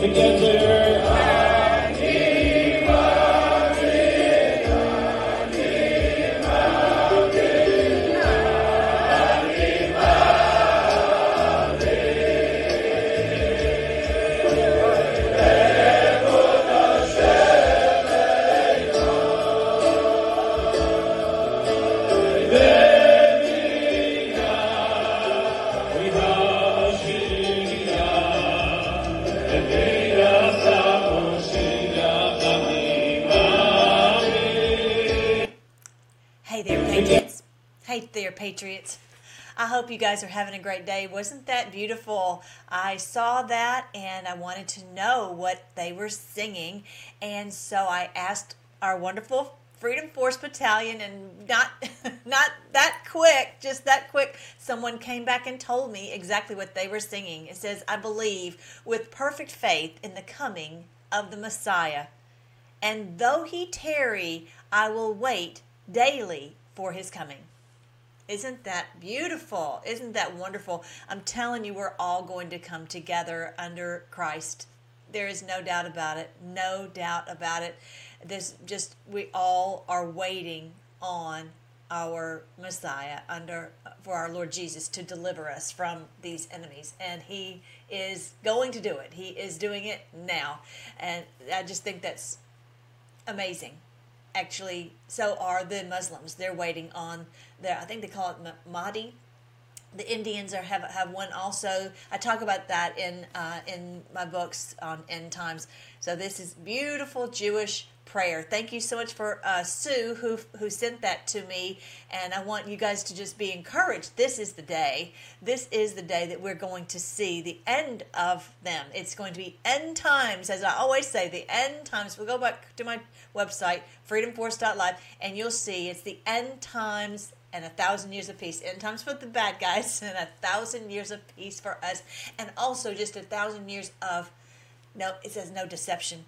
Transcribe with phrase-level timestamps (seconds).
[0.00, 0.57] together.
[38.58, 38.98] Patriots.
[39.56, 41.06] I hope you guys are having a great day.
[41.06, 42.42] Wasn't that beautiful?
[42.68, 46.82] I saw that and I wanted to know what they were singing.
[47.22, 51.70] And so I asked our wonderful Freedom Force Battalion and not
[52.26, 56.88] not that quick, just that quick, someone came back and told me exactly what they
[56.88, 57.46] were singing.
[57.46, 62.06] It says, "I believe with perfect faith in the coming of the Messiah."
[62.82, 67.44] And though he tarry, I will wait daily for his coming.
[68.28, 69.82] Isn't that beautiful?
[69.86, 70.84] Isn't that wonderful?
[71.08, 74.68] I'm telling you, we're all going to come together under Christ.
[75.10, 76.30] There is no doubt about it.
[76.44, 77.76] No doubt about it.
[78.22, 81.50] There's just, we all are waiting on
[81.90, 87.62] our Messiah under for our Lord Jesus to deliver us from these enemies and he
[87.88, 89.14] is going to do it.
[89.14, 90.60] He is doing it now.
[90.98, 92.38] And I just think that's
[93.26, 93.78] amazing.
[94.38, 96.34] Actually, so are the Muslims.
[96.34, 97.26] They're waiting on
[97.60, 98.36] their, I think they call it
[98.70, 99.14] Mahdi.
[99.96, 101.90] The Indians are have have one also.
[102.12, 105.66] I talk about that in uh, in my books on end times.
[105.98, 108.42] So this is beautiful Jewish prayer.
[108.42, 111.78] Thank you so much for uh, Sue who who sent that to me,
[112.10, 114.16] and I want you guys to just be encouraged.
[114.16, 115.12] This is the day.
[115.42, 118.86] This is the day that we're going to see the end of them.
[118.94, 121.28] It's going to be end times, as I always say.
[121.28, 122.16] The end times.
[122.16, 123.00] We'll go back to my
[123.36, 128.62] website freedomforce.live, and you'll see it's the end times and a thousand years of peace.
[128.64, 132.02] End times for the bad guys, and a thousand years of peace for us,
[132.38, 134.30] and also just a thousand years of
[134.94, 135.12] no.
[135.22, 136.24] It says no deception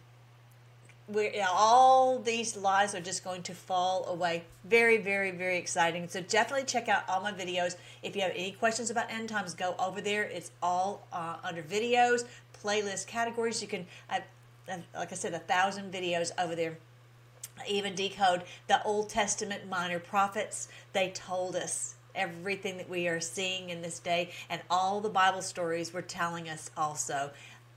[1.12, 4.44] know, all these lies are just going to fall away.
[4.64, 6.08] Very, very, very exciting.
[6.08, 7.76] So definitely check out all my videos.
[8.02, 10.24] If you have any questions about end times, go over there.
[10.24, 12.24] It's all uh, under videos,
[12.62, 13.60] playlist categories.
[13.62, 14.22] You can, I've,
[14.70, 16.78] I've, like I said, a thousand videos over there.
[17.68, 20.68] Even decode the Old Testament minor prophets.
[20.92, 25.42] They told us everything that we are seeing in this day, and all the Bible
[25.42, 27.30] stories were telling us also.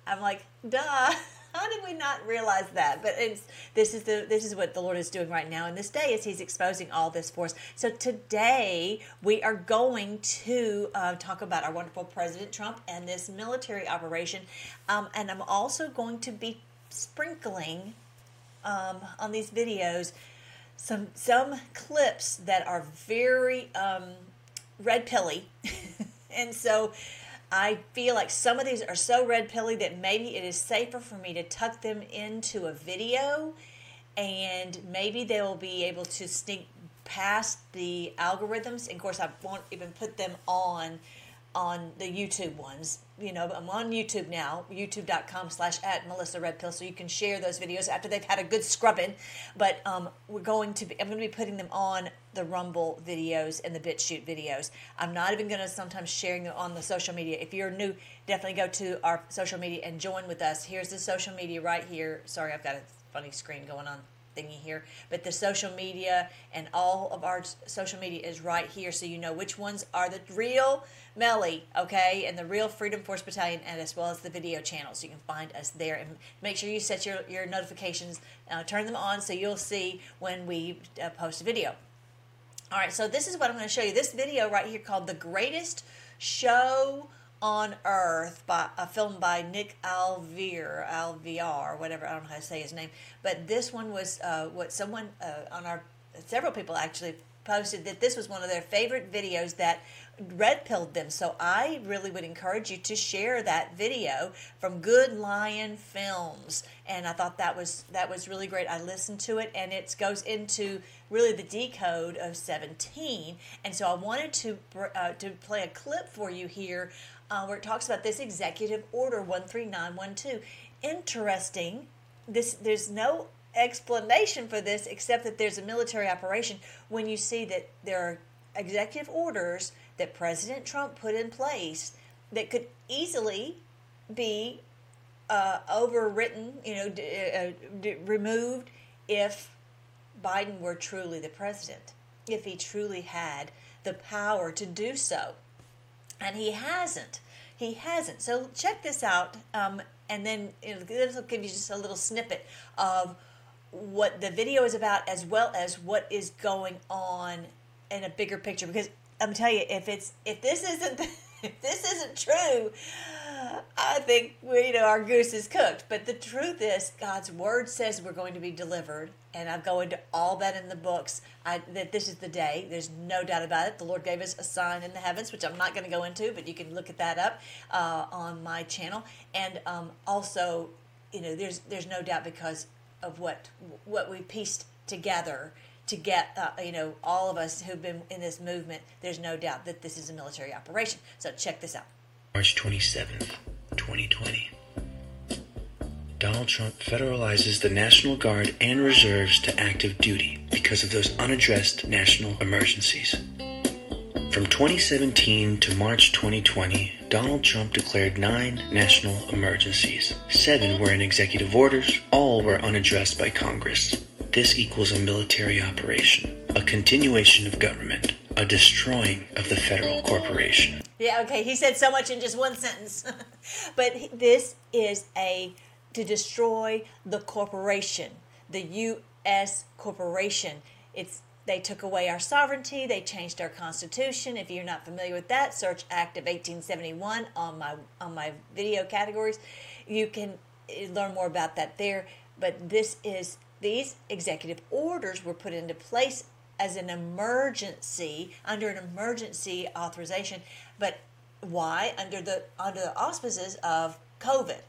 [0.08, 1.14] I'm like, duh.
[1.54, 3.04] How did we not realize that?
[3.04, 3.44] But it's
[3.76, 6.14] this is the this is what the Lord is doing right now in this day
[6.14, 7.54] is He's exposing all this for us.
[7.76, 13.30] So today we are going to uh, talk about our wonderful President Trump and this
[13.30, 14.42] military operation,
[14.90, 16.60] um, and I'm also going to be
[16.90, 17.94] sprinkling
[18.66, 20.14] um, on these videos
[20.76, 24.06] some some clips that are very um,
[24.80, 25.46] red pilly,
[26.36, 26.94] and so.
[27.56, 31.00] I feel like some of these are so red pilly that maybe it is safer
[31.00, 33.54] for me to tuck them into a video
[34.18, 36.68] and maybe they will be able to sneak
[37.06, 38.88] past the algorithms.
[38.88, 40.98] And of course, I won't even put them on
[41.54, 43.00] on the YouTube ones.
[43.22, 47.08] You know, I'm on YouTube now, youtube.com slash at Melissa Red Pill, so you can
[47.08, 49.14] share those videos after they've had a good scrubbing.
[49.56, 53.02] But um, we're going to be, I'm going to be putting them on the Rumble
[53.06, 54.72] videos and the BitChute videos.
[54.98, 57.38] I'm not even going to sometimes sharing them on the social media.
[57.40, 57.96] If you're new,
[58.28, 60.64] definitely go to our social media and join with us.
[60.64, 62.22] Here's the social media right here.
[62.26, 64.00] Sorry, I've got a funny screen going on
[64.36, 68.92] thingy here but the social media and all of our social media is right here
[68.92, 70.84] so you know which ones are the real
[71.16, 75.04] Melly, okay, and the real Freedom Force Battalion, and as well as the video channels.
[75.04, 78.20] You can find us there, and make sure you set your, your notifications,
[78.50, 81.76] uh, turn them on, so you'll see when we uh, post a video.
[82.74, 83.94] All right, so this is what I'm going to show you.
[83.94, 85.86] This video right here called "The Greatest
[86.18, 87.08] Show
[87.40, 92.42] on Earth," by a film by Nick Alvear, Alvear, whatever I don't know how to
[92.42, 92.90] say his name,
[93.22, 95.84] but this one was uh, what someone uh, on our
[96.26, 99.82] several people actually posted that this was one of their favorite videos that
[100.36, 101.10] red pilled them.
[101.10, 106.64] So I really would encourage you to share that video from Good Lion Films.
[106.88, 108.68] And I thought that was that was really great.
[108.68, 110.82] I listened to it and it goes into
[111.14, 113.38] really the decode of 17.
[113.64, 114.58] And so I wanted to
[114.96, 116.92] uh, to play a clip for you here
[117.30, 120.42] uh, where it talks about this executive order 13912.
[120.82, 121.88] Interesting.
[122.28, 126.58] This there's no explanation for this except that there's a military operation
[126.90, 128.20] when you see that there are
[128.56, 131.94] executive orders that President Trump put in place
[132.32, 133.58] that could easily
[134.14, 134.60] be
[135.30, 138.70] uh, overwritten, you know, d- uh, d- removed
[139.08, 139.53] if
[140.24, 141.94] Biden were truly the president,
[142.30, 143.52] if he truly had
[143.84, 145.34] the power to do so.
[146.20, 147.20] And he hasn't.
[147.56, 148.22] He hasn't.
[148.22, 151.78] So check this out, um, and then you know, this will give you just a
[151.78, 152.46] little snippet
[152.78, 153.16] of
[153.72, 157.46] what the video is about, as well as what is going on
[157.92, 158.68] in a bigger picture.
[158.68, 161.00] Because I'm telling you, if it's if this isn't
[161.44, 162.72] if this isn't true,
[163.78, 165.86] I think we, you know our goose is cooked.
[165.90, 169.82] But the truth is, God's word says we're going to be delivered, and I go
[169.82, 171.22] into all that in the books.
[171.46, 172.68] I, that this is the day.
[172.70, 173.78] There's no doubt about it.
[173.78, 176.04] The Lord gave us a sign in the heavens, which I'm not going to go
[176.04, 177.42] into, but you can look at that up
[177.72, 179.04] uh, on my channel.
[179.34, 180.70] And um, also,
[181.12, 182.68] you know, there's there's no doubt because
[183.02, 183.50] of what
[183.86, 185.54] what we pieced together
[185.88, 188.82] to get uh, you know all of us who've been in this movement.
[189.02, 191.00] There's no doubt that this is a military operation.
[191.20, 191.86] So check this out.
[192.36, 193.36] March 27th,
[193.76, 194.50] 2020.
[196.18, 201.88] Donald Trump federalizes the National Guard and reserves to active duty because of those unaddressed
[201.88, 203.12] national emergencies.
[204.32, 210.16] From 2017 to March 2020, Donald Trump declared nine national emergencies.
[210.30, 214.04] Seven were in executive orders, all were unaddressed by Congress.
[214.32, 220.82] This equals a military operation, a continuation of government, a destroying of the federal corporation.
[221.00, 221.44] Yeah, okay.
[221.44, 223.04] He said so much in just one sentence.
[223.76, 225.54] but this is a
[225.94, 228.12] to destroy the corporation,
[228.50, 228.96] the
[229.32, 230.58] US corporation.
[230.94, 234.38] It's they took away our sovereignty, they changed our constitution.
[234.38, 238.86] If you're not familiar with that, search Act of 1871 on my on my video
[238.86, 239.40] categories.
[239.88, 240.36] You can
[240.70, 242.08] eh, learn more about that there,
[242.40, 246.26] but this is these executive orders were put into place
[246.64, 250.42] as an emergency under an emergency authorization
[250.80, 251.00] but
[251.50, 251.94] why?
[251.98, 254.62] Under the under the auspices of covid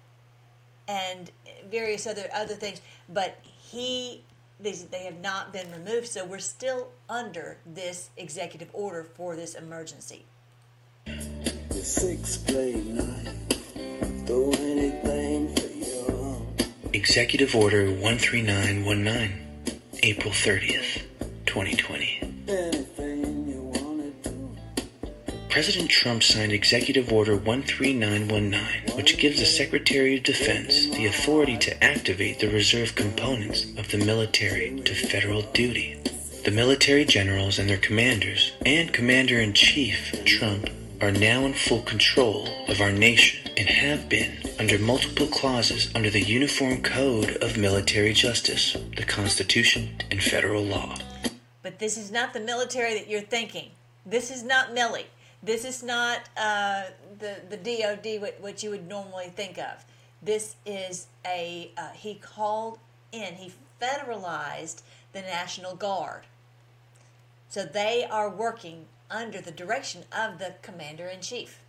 [0.88, 1.30] and
[1.70, 2.80] various other other things.
[3.08, 4.22] But he
[4.60, 9.54] these they have not been removed so we're still under this executive order for this
[9.54, 10.24] emergency.
[11.06, 13.30] The six play nine.
[14.26, 16.46] Throw anything for your
[16.94, 21.02] Executive Order 13919, April 30th,
[21.54, 22.20] 2020.
[22.48, 24.56] anything you wanna do.
[25.48, 31.84] President Trump signed Executive Order 13919, which gives the Secretary of Defense the authority to
[31.84, 35.96] activate the reserve components of the military to federal duty.
[36.44, 40.68] The military generals and their commanders, and Commander in Chief Trump,
[41.00, 46.10] are now in full control of our nation and have been under multiple clauses under
[46.10, 50.96] the Uniform Code of Military Justice, the Constitution, and federal law.
[51.64, 53.70] But this is not the military that you're thinking
[54.06, 55.04] this is not Milley.
[55.42, 56.84] This is not uh,
[57.18, 59.84] the the DoD what, what you would normally think of.
[60.22, 62.78] This is a uh, he called
[63.12, 63.34] in.
[63.34, 64.82] He federalized
[65.12, 66.22] the National Guard.
[67.48, 71.60] So they are working under the direction of the commander in chief.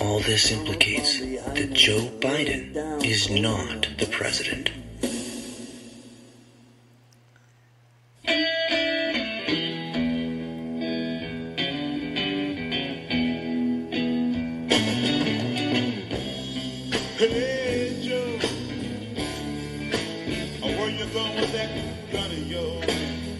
[0.00, 4.70] All this implicates that Joe Biden is not the president.
[8.24, 8.38] Hey
[18.00, 18.38] Joe,
[20.62, 23.31] oh, where you going with that gun of yours?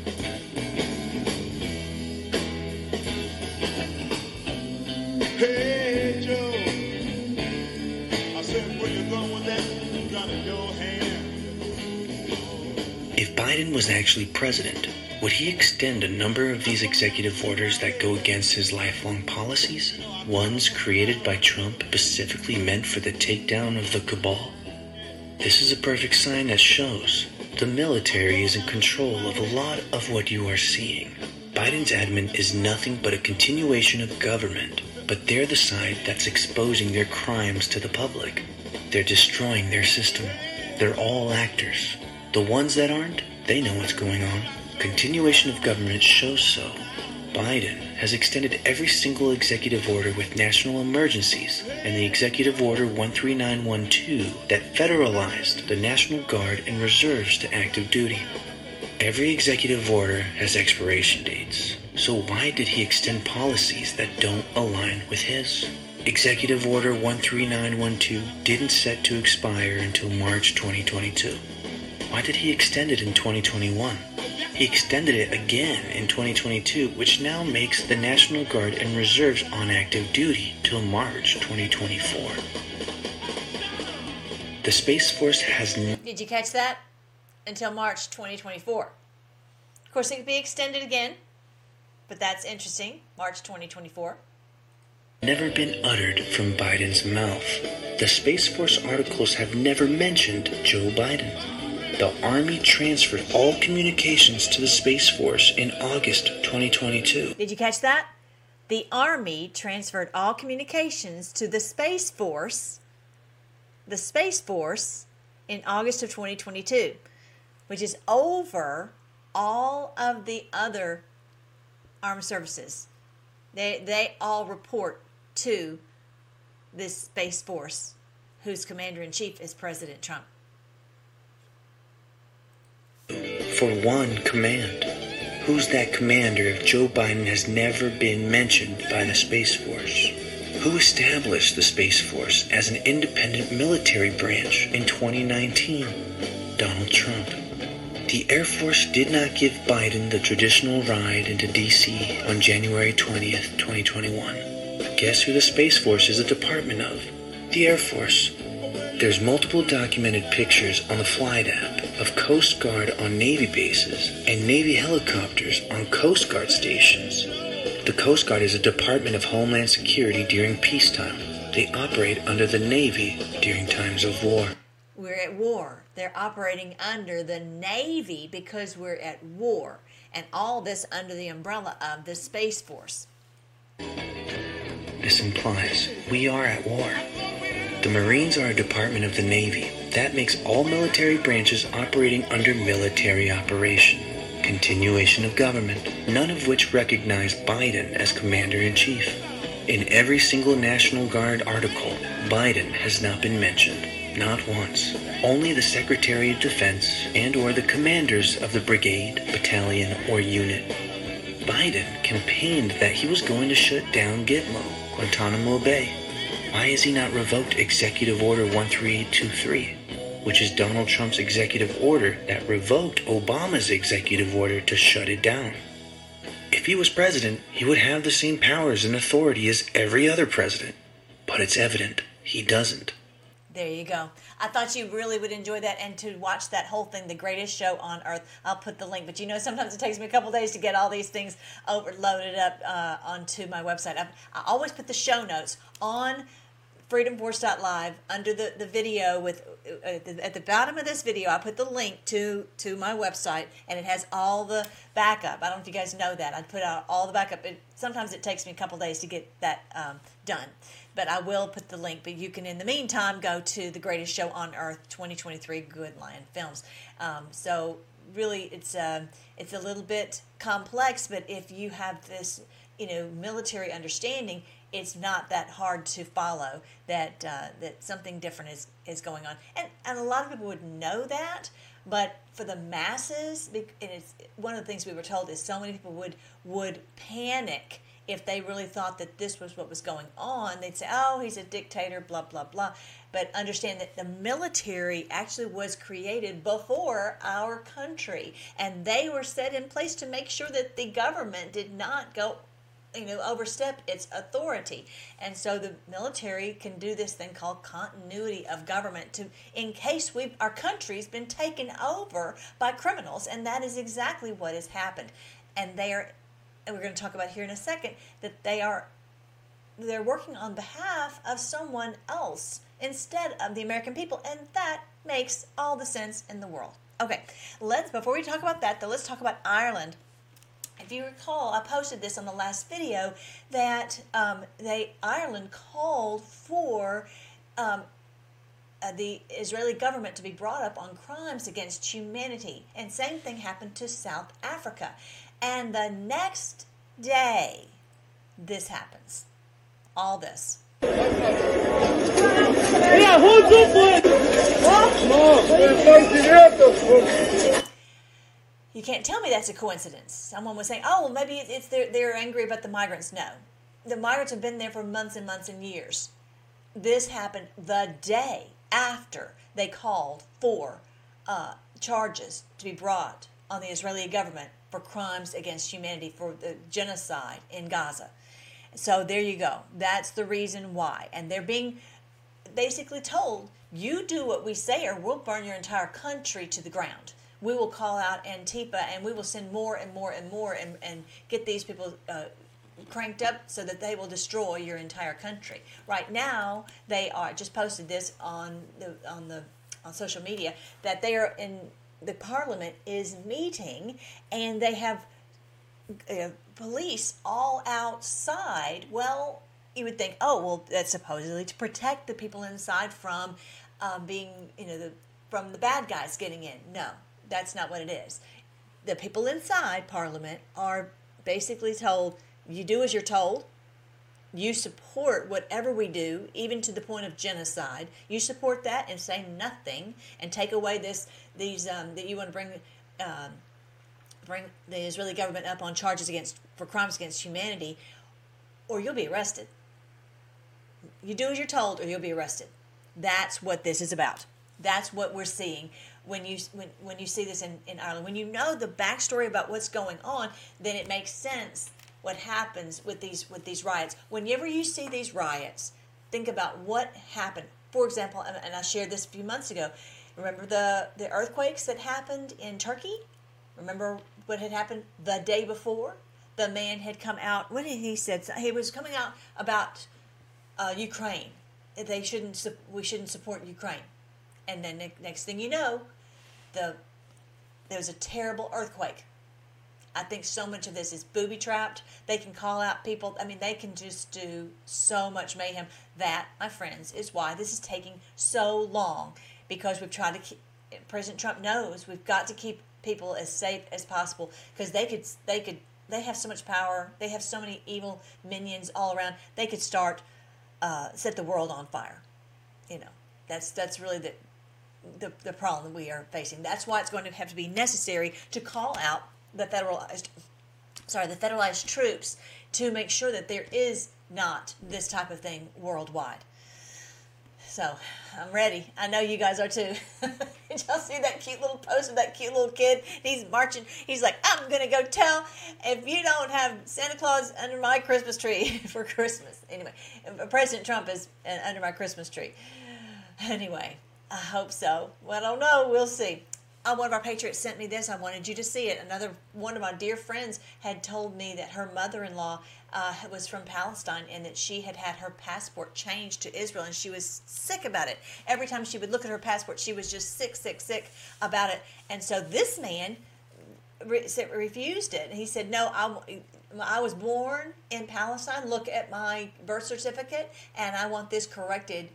[13.63, 14.89] Biden was actually president,
[15.23, 20.01] would he extend a number of these executive orders that go against his lifelong policies?
[20.27, 24.51] Ones created by Trump specifically meant for the takedown of the cabal?
[25.39, 27.29] This is a perfect sign that shows
[27.61, 31.15] the military is in control of a lot of what you are seeing.
[31.55, 36.91] Biden's admin is nothing but a continuation of government, but they're the side that's exposing
[36.91, 38.43] their crimes to the public.
[38.91, 40.27] They're destroying their system.
[40.81, 41.97] They're all actors.
[42.33, 44.43] The ones that aren't, they know what's going on.
[44.79, 46.71] Continuation of government shows so.
[47.33, 54.49] Biden has extended every single executive order with national emergencies and the executive order 13912
[54.49, 58.21] that federalized the National Guard and reserves to active duty.
[59.01, 65.03] Every executive order has expiration dates, so why did he extend policies that don't align
[65.09, 65.69] with his?
[66.05, 71.39] Executive Order 13912 didn't set to expire until March 2022.
[72.13, 73.97] Why did he extend it in 2021?
[74.55, 79.71] He extended it again in 2022, which now makes the National Guard and reserves on
[79.71, 82.31] active duty till March 2024.
[84.63, 86.81] The Space Force has n- Did you catch that?
[87.47, 88.93] Until March 2024.
[89.87, 91.15] Of course, it could be extended again,
[92.09, 93.01] but that's interesting.
[93.17, 94.19] March 2024.
[95.23, 97.99] never been uttered from Biden's mouth.
[97.99, 101.72] The Space Force articles have never mentioned Joe Biden.
[101.99, 107.35] The Army transferred all communications to the Space Force in August 2022.
[107.35, 108.09] Did you catch that?
[108.69, 112.81] The Army transferred all communications to the Space Force,
[113.87, 115.05] the Space Force,
[115.49, 116.95] in August of 2022,
[117.67, 118.93] which is over
[119.35, 121.05] all of the other
[122.03, 122.89] armed services.
[123.53, 125.03] They, they all report
[125.37, 125.79] to
[126.73, 127.95] this Space Force,
[128.45, 130.25] whose commander in chief is President Trump.
[133.63, 134.83] For one command.
[135.45, 140.09] Who's that commander if Joe Biden has never been mentioned by the Space Force?
[140.65, 145.87] Who established the Space Force as an independent military branch in 2019?
[146.57, 147.29] Donald Trump.
[148.09, 152.21] The Air Force did not give Biden the traditional ride into D.C.
[152.27, 154.97] on January 20th, 2021.
[154.97, 157.01] Guess who the Space Force is a department of?
[157.53, 158.33] The Air Force.
[158.99, 164.45] There's multiple documented pictures on the Flight app of Coast Guard on Navy bases and
[164.45, 167.27] Navy helicopters on Coast Guard stations.
[167.87, 171.17] The Coast Guard is a Department of Homeland Security during peacetime.
[171.55, 174.49] They operate under the Navy during times of war.
[174.97, 175.85] We're at war.
[175.95, 179.79] They're operating under the Navy because we're at war.
[180.13, 183.07] And all this under the umbrella of the Space Force.
[183.79, 186.91] This implies we are at war.
[187.85, 189.82] The Marines are a department of the Navy.
[189.95, 194.01] That makes all military branches operating under military operation.
[194.43, 199.07] Continuation of government, none of which recognize Biden as Commander in Chief.
[199.69, 201.93] In every single National Guard article,
[202.29, 203.87] Biden has not been mentioned.
[204.19, 204.95] Not once.
[205.23, 210.71] Only the Secretary of Defense and or the commanders of the brigade, battalion, or unit.
[211.47, 214.63] Biden campaigned that he was going to shut down Gitmo,
[214.97, 216.02] Guantanamo Bay.
[216.53, 222.47] Why has he not revoked Executive Order 13823, which is Donald Trump's executive order that
[222.47, 225.55] revoked Obama's executive order to shut it down?
[226.53, 230.27] If he was president, he would have the same powers and authority as every other
[230.27, 230.75] president.
[231.27, 232.93] But it's evident he doesn't.
[233.55, 234.11] There you go.
[234.39, 237.57] I thought you really would enjoy that and to watch that whole thing, the greatest
[237.57, 238.27] show on earth.
[238.45, 240.59] I'll put the link, but you know, sometimes it takes me a couple days to
[240.59, 243.99] get all these things overloaded up uh, onto my website.
[243.99, 246.25] I, I always put the show notes on
[246.93, 251.31] freedomforce.live under the, the video with uh, at the- at the bottom of this video
[251.31, 255.39] i put the link to to my website and it has all the backup.
[255.43, 256.35] I don't know if you guys know that.
[256.35, 259.07] I put out all the backup it, sometimes it takes me a couple days to
[259.07, 260.49] get that um, done.
[260.95, 263.79] But i will put the link but you can in the meantime go to the
[263.79, 266.63] greatest show on earth 2023 good lion films.
[267.01, 267.79] Um, so
[268.15, 269.09] really it's um
[269.39, 272.43] it's a little bit complex but if you have this
[272.79, 274.43] you know military understanding
[274.73, 279.37] it's not that hard to follow that uh, that something different is is going on.
[279.57, 281.51] And and a lot of people would know that
[281.87, 285.59] but for the masses and it's one of the things we were told is so
[285.59, 290.07] many people would would panic if they really thought that this was what was going
[290.19, 290.61] on.
[290.61, 292.75] They'd say oh he's a dictator blah blah blah.
[293.11, 299.55] But understand that the military actually was created before our country and they were set
[299.55, 302.37] in place to make sure that the government did not go
[302.95, 304.85] you know overstep its authority
[305.19, 310.15] and so the military can do this thing called continuity of government to in case
[310.15, 315.11] we our country's been taken over by criminals and that is exactly what has happened
[315.57, 316.11] and they are
[316.67, 318.87] and we're going to talk about here in a second that they are
[319.79, 325.47] they're working on behalf of someone else instead of the American people, and that makes
[325.57, 326.73] all the sense in the world.
[327.01, 327.23] Okay,
[327.61, 329.97] let's before we talk about that, though, let's talk about Ireland.
[330.85, 333.15] If you recall, I posted this on the last video
[333.53, 337.09] that um, they Ireland called for
[337.57, 337.83] um,
[338.83, 343.37] uh, the Israeli government to be brought up on crimes against humanity, and same thing
[343.37, 344.91] happened to South Africa.
[345.41, 346.67] And the next
[347.01, 347.69] day,
[348.37, 349.27] this happens.
[349.97, 350.59] All this.
[358.73, 360.15] You can't tell me that's a coincidence.
[360.15, 363.29] Someone was saying, "Oh, well, maybe it's, they're, they're angry about the migrants." No,
[363.85, 366.11] the migrants have been there for months and months and years.
[366.75, 370.81] This happened the day after they called for
[371.27, 376.57] uh, charges to be brought on the Israeli government for crimes against humanity for the
[376.71, 378.09] genocide in Gaza.
[378.75, 379.59] So there you go.
[379.77, 381.79] That's the reason why, and they're being
[382.55, 386.71] basically told, you do what we say or we'll burn your entire country to the
[386.71, 387.13] ground.
[387.43, 390.79] We will call out Antifa and we will send more and more and more and,
[390.81, 392.25] and get these people uh,
[392.89, 395.61] cranked up so that they will destroy your entire country.
[395.87, 399.43] Right now, they are just posted this on the on the
[399.85, 401.61] on social media that they are in
[402.01, 403.99] the parliament is meeting
[404.31, 405.05] and they have
[406.11, 408.87] uh, police all outside.
[408.91, 409.43] Well,
[409.75, 413.37] you would think, oh, well, that's supposedly to protect the people inside from
[413.81, 414.93] um, being, you know, the
[415.31, 416.59] from the bad guys getting in.
[416.75, 416.89] No,
[417.33, 418.21] that's not what it is.
[418.85, 420.91] The people inside Parliament are
[421.25, 422.17] basically told,
[422.49, 423.45] you do as you're told.
[424.35, 427.89] You support whatever we do, even to the point of genocide.
[428.09, 432.29] You support that and say nothing and take away this these um, that you want
[432.29, 432.49] to bring
[433.05, 433.33] um,
[434.25, 437.77] bring the Israeli government up on charges against for crimes against humanity,
[438.69, 439.49] or you'll be arrested.
[441.03, 442.49] You do as you're told, or you'll be arrested.
[442.97, 444.25] That's what this is about.
[444.59, 445.69] That's what we're seeing
[446.05, 448.05] when you when, when you see this in, in Ireland.
[448.05, 450.31] When you know the backstory about what's going on,
[450.61, 451.71] then it makes sense
[452.03, 453.97] what happens with these with these riots.
[454.09, 455.73] Whenever you see these riots,
[456.11, 457.47] think about what happened.
[457.71, 459.71] For example, and, and I shared this a few months ago.
[460.17, 462.97] Remember the the earthquakes that happened in Turkey?
[463.57, 465.97] Remember what had happened the day before?
[466.37, 467.53] The man had come out.
[467.53, 468.27] What did he said?
[468.39, 469.87] He was coming out about
[470.59, 471.31] uh, Ukraine.
[471.77, 472.47] They shouldn't.
[472.71, 473.85] We shouldn't support Ukraine.
[474.49, 475.83] And then ne- next thing you know,
[476.53, 476.77] the
[477.69, 479.05] there was a terrible earthquake.
[479.95, 481.83] I think so much of this is booby trapped.
[482.07, 483.17] They can call out people.
[483.21, 485.67] I mean, they can just do so much mayhem.
[485.99, 489.15] That, my friends, is why this is taking so long
[489.49, 490.39] because we've tried to keep.
[490.89, 495.07] President Trump knows we've got to keep people as safe as possible because they could
[495.27, 496.93] they could they have so much power.
[496.99, 499.17] They have so many evil minions all around.
[499.37, 500.03] They could start
[500.63, 502.03] uh, set the world on fire.
[502.71, 502.93] You know,
[503.29, 504.13] that's that's really the
[504.99, 506.43] the, the problem we are facing.
[506.43, 509.03] That's why it's going to have to be necessary to call out
[509.35, 510.09] the federalized,
[510.87, 512.17] sorry, the federalized troops
[512.53, 516.19] to make sure that there is not this type of thing worldwide.
[517.53, 517.71] So
[518.19, 518.65] I'm ready.
[518.79, 519.75] I know you guys are too.
[520.01, 522.83] Did y'all see that cute little post of that cute little kid?
[523.03, 523.67] He's marching.
[523.87, 525.27] He's like, I'm gonna go tell
[525.63, 529.43] if you don't have Santa Claus under my Christmas tree for Christmas.
[529.51, 529.73] Anyway,
[530.31, 532.33] President Trump is uh, under my Christmas tree.
[533.25, 533.77] Anyway,
[534.13, 534.91] I hope so.
[535.03, 535.69] Well, I don't know.
[535.71, 536.23] We'll see.
[536.67, 537.89] Uh, one of our patriots sent me this.
[537.89, 538.79] I wanted you to see it.
[538.85, 542.41] Another one of my dear friends had told me that her mother-in-law
[542.75, 546.75] uh, was from Palestine and that she had had her passport changed to Israel, and
[546.75, 547.99] she was sick about it.
[548.29, 550.91] Every time she would look at her passport, she was just sick, sick, sick
[551.23, 551.63] about it.
[551.89, 552.99] And so this man
[553.87, 555.11] re- refused it.
[555.11, 556.21] He said, "No, I,
[556.61, 558.49] I was born in Palestine.
[558.49, 561.89] Look at my birth certificate, and I want this corrected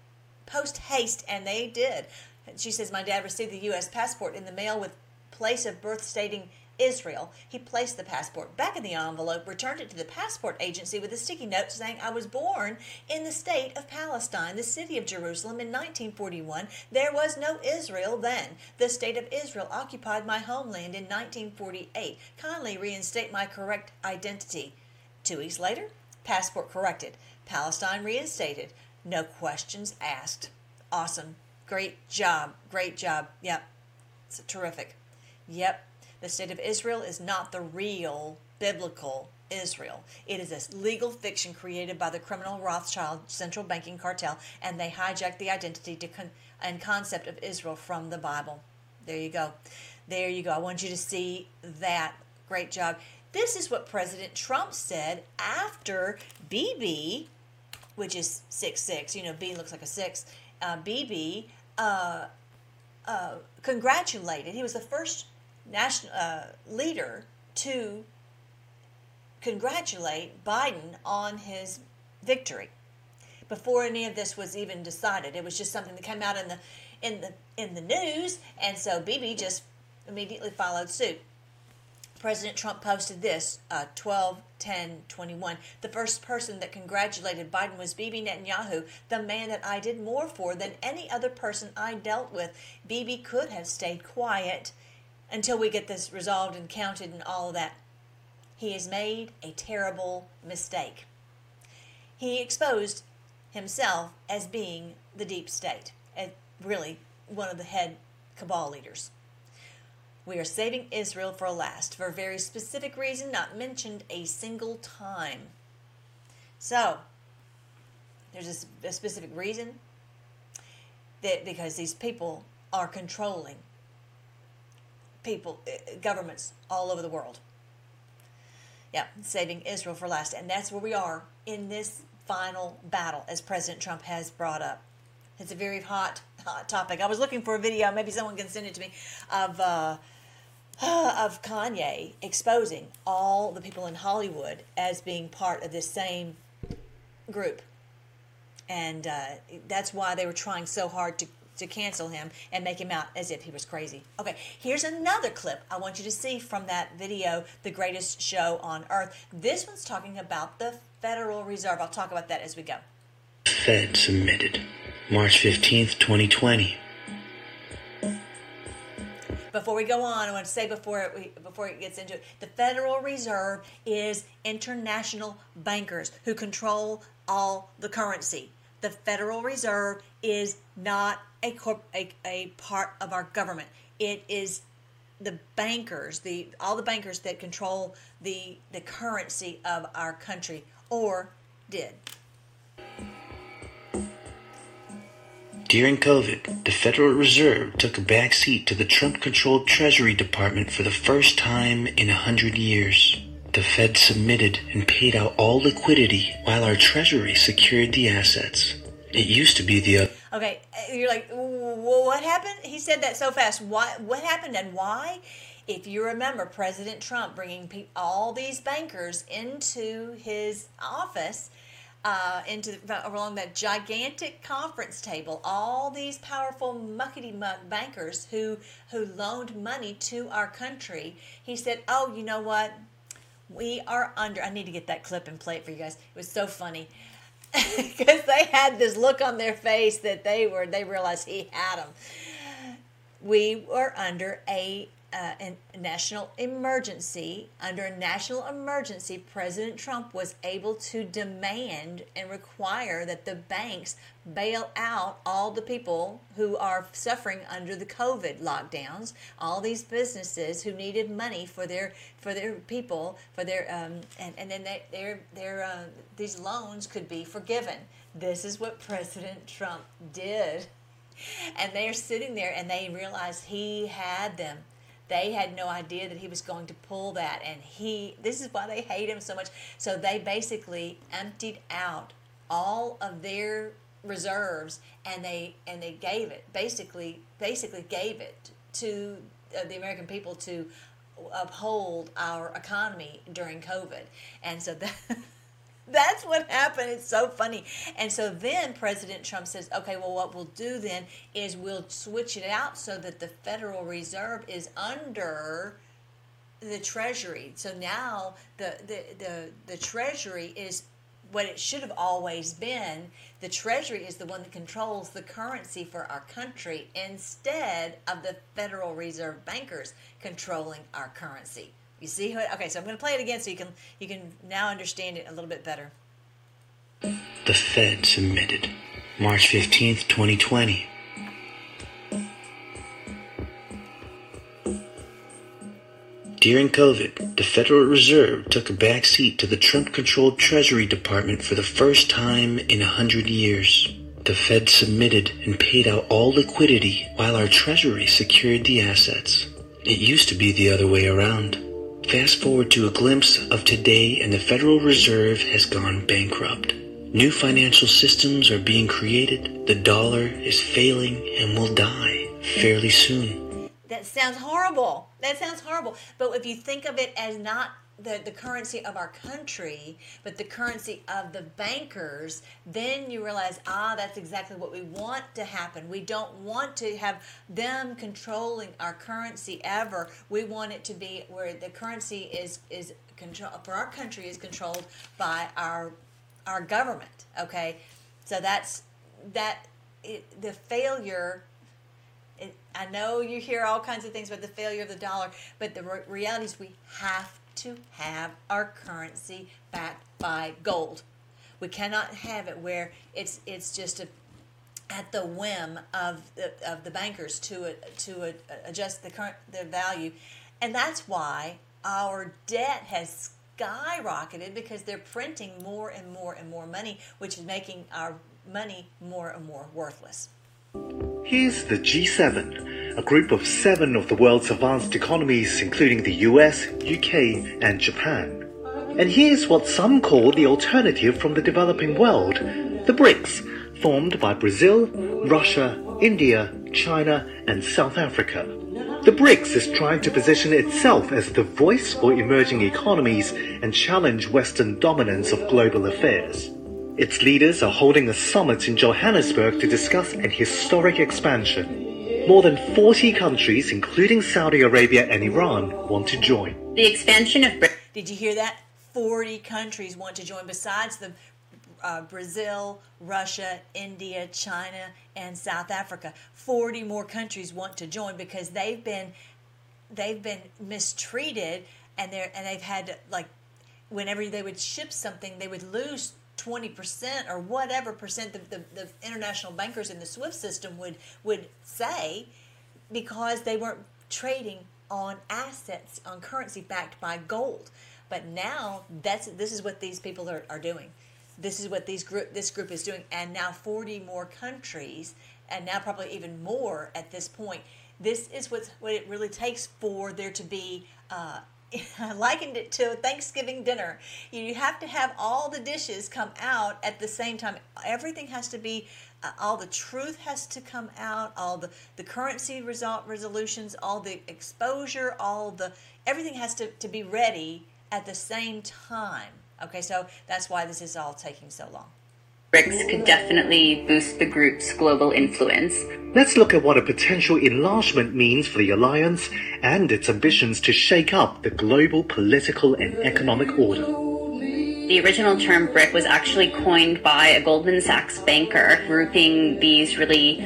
[0.48, 2.08] post haste." And they did.
[2.56, 3.88] She says, "My dad received the U.S.
[3.88, 4.96] passport in the mail with
[5.30, 7.32] place of birth stating." Israel.
[7.50, 11.12] He placed the passport back in the envelope, returned it to the passport agency with
[11.12, 12.78] a sticky note saying, I was born
[13.10, 16.68] in the state of Palestine, the city of Jerusalem in 1941.
[16.92, 18.58] There was no Israel then.
[18.78, 22.20] The state of Israel occupied my homeland in 1948.
[22.38, 24.74] Kindly reinstate my correct identity.
[25.24, 25.90] Two weeks later,
[26.24, 27.18] passport corrected.
[27.46, 28.74] Palestine reinstated.
[29.08, 30.50] No questions asked.
[30.91, 31.38] Awesome.
[31.65, 32.56] Great job.
[32.70, 33.30] Great job.
[33.41, 33.63] Yep.
[34.28, 34.98] It's terrific.
[35.48, 35.82] Yep.
[36.20, 40.04] The state of Israel is not the real biblical Israel.
[40.26, 44.89] It is a legal fiction created by the criminal Rothschild central banking cartel, and they
[44.89, 48.62] hijacked the identity con- and concept of Israel from the Bible.
[49.06, 49.54] There you go.
[50.10, 50.52] There you go.
[50.52, 52.13] I want you to see that.
[52.50, 52.98] Great job.
[53.32, 56.17] This is what President Trump said after
[56.50, 57.28] BB,
[57.98, 59.16] which is six six.
[59.16, 60.26] You know, B looks like a six.
[60.62, 61.46] Uh, BB
[61.78, 62.26] uh,
[63.06, 64.54] uh, congratulated.
[64.54, 65.26] He was the first
[65.70, 68.06] national uh, leader to
[69.42, 71.80] congratulate Biden on his
[72.24, 72.70] victory
[73.50, 75.36] before any of this was even decided.
[75.36, 76.58] It was just something that came out in the
[77.02, 79.64] in the in the news, and so BB just
[80.08, 81.20] immediately followed suit.
[82.19, 85.58] President Trump posted this uh, 12 10 21.
[85.82, 90.27] The first person that congratulated Biden was Bibi Netanyahu, the man that I did more
[90.27, 92.58] for than any other person I dealt with.
[92.88, 94.71] Bibi could have stayed quiet
[95.32, 97.73] until we get this resolved and counted and all of that.
[98.56, 101.06] He has made a terrible mistake.
[102.17, 103.03] He exposed
[103.51, 106.32] himself as being the deep state, and
[106.63, 107.97] really one of the head
[108.36, 109.12] cabal leaders.
[110.28, 114.76] We are saving Israel for last for a very specific reason not mentioned a single
[114.76, 115.44] time.
[116.60, 116.98] So,
[118.34, 119.80] there's a specific reason.
[121.22, 123.56] that because these people are controlling
[125.24, 127.40] people, uh, governments all over the world.
[128.94, 130.34] Yeah, saving Israel for last.
[130.34, 134.82] And that's where we are in this final battle, as President Trump has brought up.
[135.40, 137.00] It's a very hot, hot topic.
[137.00, 138.92] I was looking for a video, maybe someone can send it to me,
[139.32, 139.58] of.
[139.62, 139.98] Uh,
[140.82, 146.36] of Kanye exposing all the people in Hollywood as being part of this same
[147.32, 147.62] group.
[148.70, 149.26] And uh,
[149.68, 153.06] that's why they were trying so hard to, to cancel him and make him out
[153.16, 154.04] as if he was crazy.
[154.20, 158.60] Okay, here's another clip I want you to see from that video, The Greatest Show
[158.62, 159.26] on Earth.
[159.34, 161.80] This one's talking about the Federal Reserve.
[161.80, 162.76] I'll talk about that as we go.
[163.46, 164.62] Fed submitted
[165.10, 166.78] March 15th, 2020.
[169.58, 172.13] Before we go on, I want to say before it, we, before it gets into
[172.13, 178.52] it, the Federal Reserve is international bankers who control all the currency.
[178.82, 183.67] The Federal Reserve is not a, corp, a, a part of our government.
[183.98, 184.62] It is
[185.20, 191.32] the bankers, the all the bankers that control the the currency of our country, or
[191.72, 191.96] did.
[195.67, 200.71] During COVID, the Federal Reserve took a back seat to the Trump controlled Treasury Department
[200.71, 203.21] for the first time in a hundred years.
[203.51, 208.75] The Fed submitted and paid out all liquidity while our Treasury secured the assets.
[209.12, 210.12] It used to be the other.
[210.32, 210.62] Okay,
[210.93, 212.60] you're like, "Wh- what happened?
[212.63, 213.62] He said that so fast.
[213.62, 215.19] What what happened and why?
[215.67, 221.49] If you remember, President Trump bringing all these bankers into his office,
[222.08, 228.58] uh, into along that gigantic conference table, all these powerful muckety muck bankers who
[228.91, 231.17] who loaned money to our country.
[231.43, 232.72] He said, "Oh, you know what?
[233.50, 234.41] We are under.
[234.41, 235.96] I need to get that clip and play it for you guys.
[235.96, 236.88] It was so funny."
[237.76, 241.80] because they had this look on their face that they were they realized he had
[241.80, 241.88] them
[243.22, 250.36] we were under a, uh, a national emergency under a national emergency president trump was
[250.43, 253.95] able to demand and require that the banks
[254.34, 260.62] bail out all the people who are suffering under the covid lockdowns all these businesses
[260.63, 264.84] who needed money for their for their people for their um, and, and then they,
[264.91, 265.84] their their uh,
[266.17, 267.75] these loans could be forgiven.
[268.15, 270.67] This is what president trump did.
[271.58, 274.58] And they're sitting there and they realized he had them
[275.08, 278.54] they had no idea that he was going to pull that and he this is
[278.54, 279.48] why they hate him so much.
[279.78, 282.13] So they basically emptied out
[282.50, 289.17] all of their reserves and they and they gave it basically basically gave it to
[289.58, 290.65] uh, the american people to
[291.34, 294.04] uphold our economy during covid.
[294.43, 294.96] And so that
[295.89, 296.89] That's what happened.
[296.89, 297.63] It's so funny.
[297.97, 302.36] And so then President Trump says, okay, well, what we'll do then is we'll switch
[302.36, 305.78] it out so that the Federal Reserve is under
[306.60, 307.54] the Treasury.
[307.56, 310.84] So now the, the, the, the Treasury is
[311.32, 313.10] what it should have always been.
[313.41, 318.36] The Treasury is the one that controls the currency for our country instead of the
[318.56, 321.71] Federal Reserve bankers controlling our currency.
[322.00, 323.70] You see how it, okay, so I'm going to play it again so you can
[324.00, 325.92] you can now understand it a little bit better.
[327.02, 328.70] The Fed submitted
[329.20, 330.88] March 15th, 2020.
[336.40, 341.42] During COVID, the Federal Reserve took a back seat to the Trump controlled Treasury Department
[341.42, 343.92] for the first time in a hundred years.
[344.24, 349.48] The Fed submitted and paid out all liquidity while our Treasury secured the assets.
[349.84, 351.66] It used to be the other way around.
[352.08, 356.74] Fast forward to a glimpse of today and the Federal Reserve has gone bankrupt.
[356.74, 362.30] New financial systems are being created, the dollar is failing and will die
[362.62, 363.70] fairly soon.
[363.89, 365.10] That sounds horrible.
[365.22, 365.98] That sounds horrible.
[366.17, 370.38] But if you think of it as not the, the currency of our country, but
[370.38, 375.44] the currency of the bankers, then you realize, ah, that's exactly what we want to
[375.44, 375.90] happen.
[375.90, 380.10] We don't want to have them controlling our currency ever.
[380.30, 384.38] We want it to be where the currency is is control for our country is
[384.38, 384.86] controlled
[385.18, 385.94] by our
[386.46, 387.26] our government.
[387.40, 387.78] Okay,
[388.26, 388.84] so that's
[389.34, 389.68] that.
[390.04, 391.44] It, the failure
[392.76, 395.74] I know you hear all kinds of things about the failure of the dollar, but
[395.74, 401.04] the re- reality is we have to have our currency backed by gold.
[401.60, 404.08] We cannot have it where it's it's just a,
[404.89, 408.34] at the whim of the, of the bankers to to
[408.65, 410.12] adjust the current the value,
[410.62, 416.67] and that's why our debt has skyrocketed because they're printing more and more and more
[416.67, 418.15] money, which is making our
[418.52, 420.30] money more and more worthless.
[421.24, 426.68] Here's the G7, a group of seven of the world's advanced economies, including the US,
[426.68, 427.13] UK,
[427.62, 428.50] and Japan.
[428.98, 434.34] And here's what some call the alternative from the developing world the BRICS, formed by
[434.34, 434.88] Brazil,
[435.28, 438.46] Russia, India, China, and South Africa.
[439.04, 444.30] The BRICS is trying to position itself as the voice for emerging economies and challenge
[444.30, 446.50] Western dominance of global affairs.
[446.98, 452.26] Its leaders are holding a summit in Johannesburg to discuss an historic expansion.
[452.28, 456.74] More than 40 countries, including Saudi Arabia and Iran, want to join.
[456.74, 458.58] The expansion of BRICS Did you hear that?
[458.94, 461.12] 40 countries want to join besides the
[461.84, 466.16] uh, Brazil, Russia, India, China, and South Africa.
[466.34, 469.14] 40 more countries want to join because they've been
[469.94, 471.66] they've been mistreated
[472.00, 473.28] and they're and they've had like
[473.90, 479.52] whenever they would ship something they would lose 20% or whatever percent the, the, international
[479.52, 482.28] bankers in the swift system would would say
[482.91, 487.69] because they weren't trading on assets on currency backed by gold.
[488.10, 490.91] But now that's this is what these people are, are doing.
[491.38, 493.04] This is what these group this group is doing.
[493.12, 495.15] And now 40 more countries
[495.50, 497.62] and now probably even more at this point.
[498.00, 501.39] This is what's, what it really takes for there to be uh,
[501.99, 503.99] I likened it to a Thanksgiving dinner.
[504.32, 507.56] You have to have all the dishes come out at the same time.
[507.86, 508.88] Everything has to be,
[509.23, 513.99] uh, all the truth has to come out, all the, the currency result resolutions, all
[513.99, 515.73] the exposure, all the,
[516.06, 519.34] everything has to, to be ready at the same time.
[519.63, 521.88] Okay, so that's why this is all taking so long.
[522.54, 525.84] BRICS could definitely boost the group's global influence.
[526.16, 529.30] Let's look at what a potential enlargement means for the alliance
[529.62, 533.86] and its ambitions to shake up the global political and economic order.
[534.88, 540.38] The original term BRIC was actually coined by a Goldman Sachs banker, grouping these really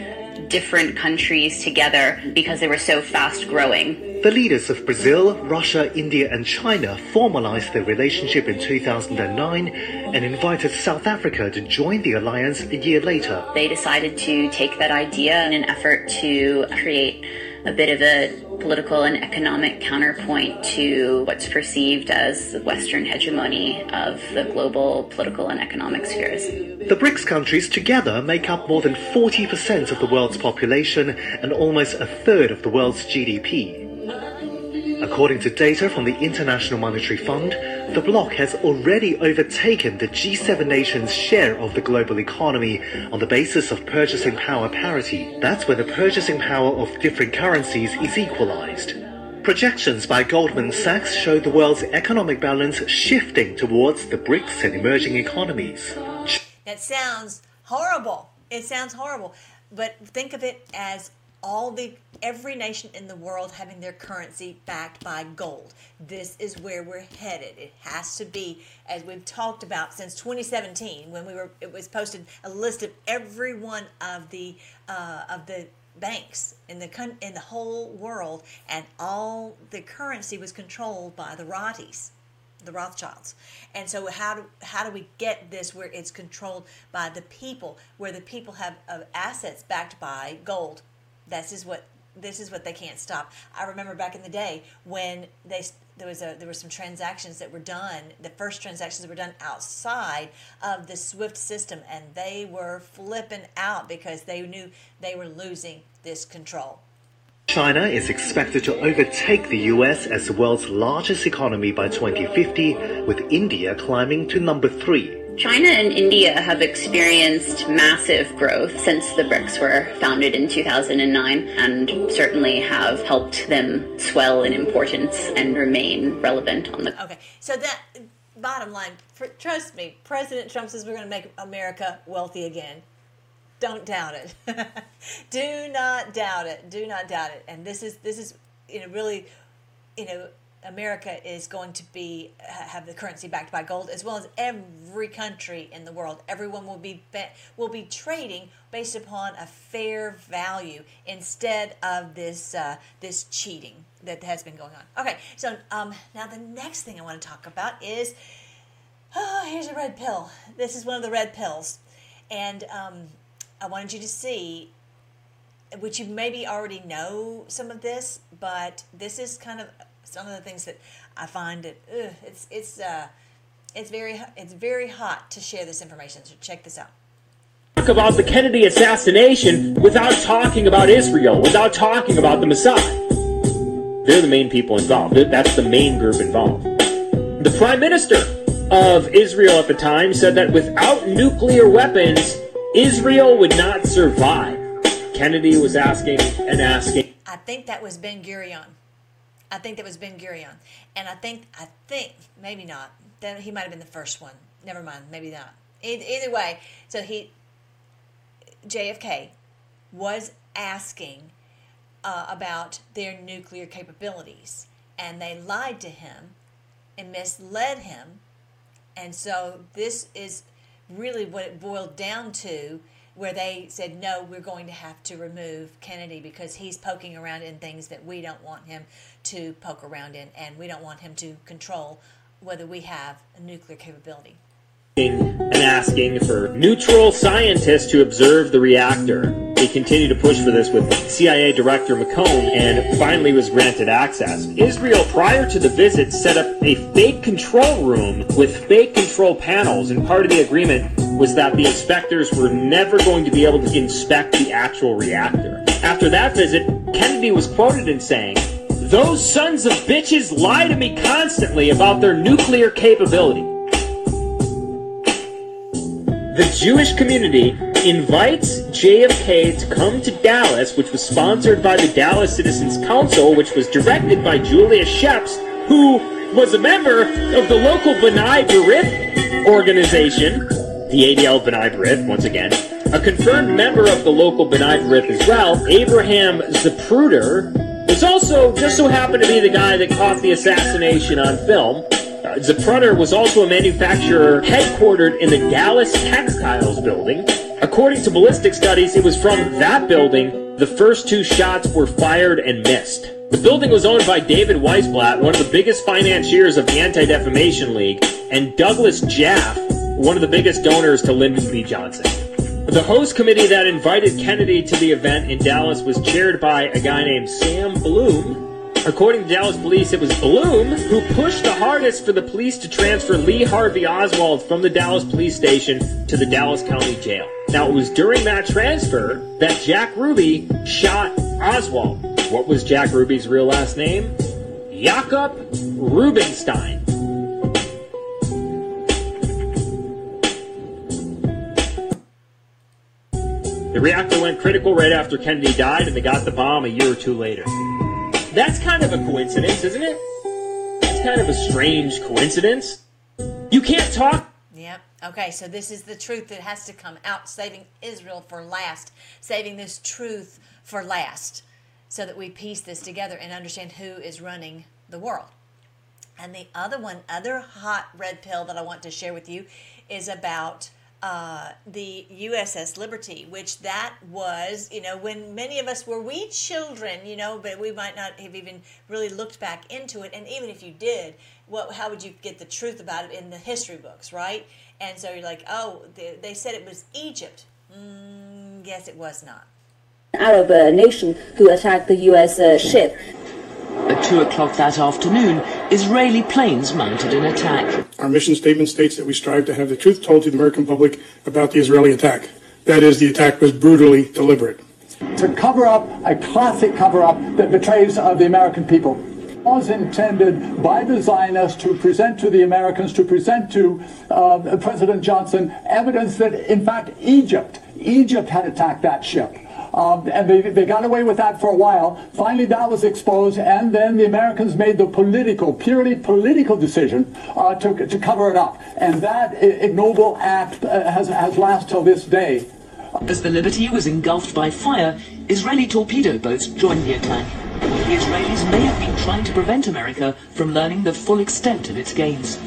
[0.47, 4.10] different countries together because they were so fast growing.
[4.23, 10.69] The leaders of Brazil, Russia, India, and China formalized their relationship in 2009 and invited
[10.69, 13.43] South Africa to join the alliance a year later.
[13.55, 17.25] They decided to take that idea in an effort to create
[17.65, 23.81] a bit of a political and economic counterpoint to what's perceived as the Western hegemony
[23.91, 26.45] of the global political and economic spheres.
[26.45, 31.95] The BRICS countries together make up more than 40% of the world's population and almost
[31.95, 33.90] a third of the world's GDP.
[35.01, 37.53] According to data from the International Monetary Fund,
[37.95, 43.25] the bloc has already overtaken the G7 nations' share of the global economy on the
[43.25, 45.35] basis of purchasing power parity.
[45.41, 48.93] That's where the purchasing power of different currencies is equalized.
[49.43, 55.15] Projections by Goldman Sachs show the world's economic balance shifting towards the BRICS and emerging
[55.15, 55.95] economies.
[56.65, 58.29] That sounds horrible.
[58.51, 59.33] It sounds horrible.
[59.71, 61.09] But think of it as
[61.43, 65.73] all the every nation in the world having their currency backed by gold.
[65.99, 67.57] This is where we're headed.
[67.57, 71.87] It has to be, as we've talked about since 2017, when we were it was
[71.87, 74.55] posted a list of every one of the
[74.87, 75.67] uh, of the
[75.99, 81.43] banks in the in the whole world, and all the currency was controlled by the
[81.43, 82.11] Rotties
[82.63, 83.33] the Rothschilds.
[83.73, 87.77] And so how do how do we get this where it's controlled by the people,
[87.97, 90.83] where the people have uh, assets backed by gold?
[91.27, 93.31] This is what this is what they can't stop.
[93.57, 95.63] I remember back in the day when they
[95.97, 98.03] there was a there were some transactions that were done.
[98.21, 100.29] The first transactions were done outside
[100.63, 105.81] of the SWIFT system, and they were flipping out because they knew they were losing
[106.03, 106.79] this control.
[107.47, 113.19] China is expected to overtake the US as the world's largest economy by 2050, with
[113.29, 115.20] India climbing to number three.
[115.37, 122.11] China and India have experienced massive growth since the BRICS were founded in 2009 and
[122.11, 127.79] certainly have helped them swell in importance and remain relevant on the Okay, so that
[128.37, 128.91] bottom line,
[129.39, 132.81] trust me, President Trump says we're going to make America wealthy again.
[133.59, 134.35] Don't doubt it.
[135.29, 136.69] Do not doubt it.
[136.69, 137.45] Do not doubt it.
[137.47, 138.33] And this is this is
[138.67, 139.27] you know really
[139.95, 140.27] you know
[140.63, 145.07] America is going to be have the currency backed by gold as well as every
[145.07, 146.21] country in the world.
[146.27, 147.03] Everyone will be
[147.57, 154.23] will be trading based upon a fair value instead of this uh, this cheating that
[154.23, 155.05] has been going on.
[155.05, 158.13] Okay, so um, now the next thing I want to talk about is
[159.15, 160.29] oh, here's a red pill.
[160.57, 161.79] This is one of the red pills,
[162.29, 163.07] and um,
[163.59, 164.71] I wanted you to see
[165.79, 169.67] which you maybe already know some of this, but this is kind of
[170.11, 170.77] some of the things that
[171.15, 171.81] I find it.
[171.89, 173.07] Ugh, it's it's uh,
[173.73, 176.25] it's very it's very hot to share this information.
[176.25, 176.89] So check this out.
[177.77, 182.81] talk about the Kennedy assassination without talking about Israel, without talking about the Mossad.
[184.05, 185.15] They're the main people involved.
[185.15, 186.63] That's the main group involved.
[186.63, 188.17] The prime minister
[188.69, 192.37] of Israel at the time said that without nuclear weapons,
[192.75, 194.59] Israel would not survive.
[195.13, 197.13] Kennedy was asking and asking.
[197.25, 198.65] I think that was Ben Gurion.
[199.51, 200.55] I think that was Ben Gurion,
[200.95, 202.91] and I think I think maybe not.
[203.19, 204.33] Then he might have been the first one.
[204.65, 205.53] Never mind, maybe not.
[205.83, 207.31] Either, way, so he
[208.65, 209.29] JFK
[209.91, 211.31] was asking
[212.03, 216.31] uh, about their nuclear capabilities, and they lied to him
[216.97, 218.19] and misled him,
[218.95, 220.43] and so this is
[220.89, 222.79] really what it boiled down to
[223.13, 227.41] where they said, no, we're going to have to remove Kennedy because he's poking around
[227.41, 228.85] in things that we don't want him
[229.31, 232.01] to poke around in, and we don't want him to control
[232.41, 234.35] whether we have a nuclear capability.
[234.97, 239.53] And asking for neutral scientists to observe the reactor.
[239.57, 244.47] He continued to push for this with CIA Director McCone and finally was granted access.
[244.57, 249.91] Israel, prior to the visit, set up a fake control room with fake control panels,
[249.91, 253.61] and part of the agreement was that the inspectors were never going to be able
[253.61, 255.63] to inspect the actual reactor.
[255.83, 258.35] After that visit, Kennedy was quoted in saying,
[258.91, 263.43] Those sons of bitches lie to me constantly about their nuclear capability.
[265.71, 267.51] The Jewish community
[267.85, 273.55] invites JFK to come to Dallas, which was sponsored by the Dallas Citizens Council, which
[273.55, 275.37] was directed by Julia Schepps,
[275.69, 275.99] who
[276.35, 280.39] was a member of the local B'nai B'rith organization,
[280.89, 282.51] the ADL B'nai B'rith, once again,
[282.93, 288.77] a confirmed member of the local B'nai B'rith as well, Abraham Zapruder, was also just
[288.77, 291.83] so happened to be the guy that caught the assassination on film.
[292.23, 297.25] Uh, Zapruder was also a manufacturer headquartered in the Dallas Textiles building.
[297.61, 302.39] According to ballistic studies, it was from that building the first two shots were fired
[302.39, 303.11] and missed.
[303.29, 307.73] The building was owned by David Weisblat, one of the biggest financiers of the Anti-Defamation
[307.75, 308.01] League,
[308.31, 309.59] and Douglas Jaffe,
[309.97, 311.61] one of the biggest donors to Lyndon B.
[311.61, 312.05] Johnson.
[312.71, 316.79] The host committee that invited Kennedy to the event in Dallas was chaired by a
[316.79, 318.51] guy named Sam Bloom,
[318.83, 322.67] According to Dallas police, it was Bloom who pushed the hardest for the police to
[322.67, 327.29] transfer Lee Harvey Oswald from the Dallas police station to the Dallas County Jail.
[327.49, 332.01] Now, it was during that transfer that Jack Ruby shot Oswald.
[332.31, 334.15] What was Jack Ruby's real last name?
[334.71, 335.37] Jakob
[335.77, 336.83] Rubinstein.
[343.73, 346.91] The reactor went critical right after Kennedy died, and they got the bomb a year
[346.91, 347.45] or two later.
[348.33, 349.97] That's kind of a coincidence, isn't it?
[350.81, 352.81] That's kind of a strange coincidence.
[353.49, 354.29] You can't talk.
[354.53, 354.81] Yep.
[355.05, 358.91] Okay, so this is the truth that has to come out, saving Israel for last,
[359.21, 361.43] saving this truth for last,
[361.87, 365.29] so that we piece this together and understand who is running the world.
[366.19, 369.45] And the other one, other hot red pill that I want to share with you
[369.89, 370.71] is about
[371.03, 376.27] uh, the USS Liberty, which that was, you know, when many of us were we
[376.29, 380.11] children, you know, but we might not have even really looked back into it.
[380.13, 381.15] And even if you did,
[381.47, 384.45] what, how would you get the truth about it in the history books, right?
[384.79, 387.45] And so you're like, oh, they, they said it was Egypt.
[387.75, 389.47] Mm, yes, it was not.
[390.13, 392.37] Arab uh, nation who attacked the U.S.
[392.37, 392.95] Uh, ship.
[393.89, 397.85] At 2 o'clock that afternoon, Israeli planes mounted an attack.
[397.99, 400.65] Our mission statement states that we strive to have the truth told to the American
[400.65, 402.29] public about the Israeli attack.
[402.65, 404.59] That is, the attack was brutally deliberate.
[405.17, 408.95] To cover up a classic cover up that betrays uh, the American people.
[409.43, 415.01] Was intended by the Zionists to present to the Americans, to present to uh, President
[415.01, 419.35] Johnson evidence that, in fact, Egypt, Egypt had attacked that ship.
[419.73, 421.95] Um, and they, they got away with that for a while.
[422.13, 427.55] Finally, that was exposed, and then the Americans made the political, purely political decision uh,
[427.55, 428.61] to, to cover it up.
[428.77, 432.45] And that ignoble act uh, has, has lasted till this day.
[433.07, 434.99] As the Liberty was engulfed by fire,
[435.29, 437.25] Israeli torpedo boats joined the attack.
[437.61, 441.77] The Israelis may have been trying to prevent America from learning the full extent of
[441.77, 442.37] its gains.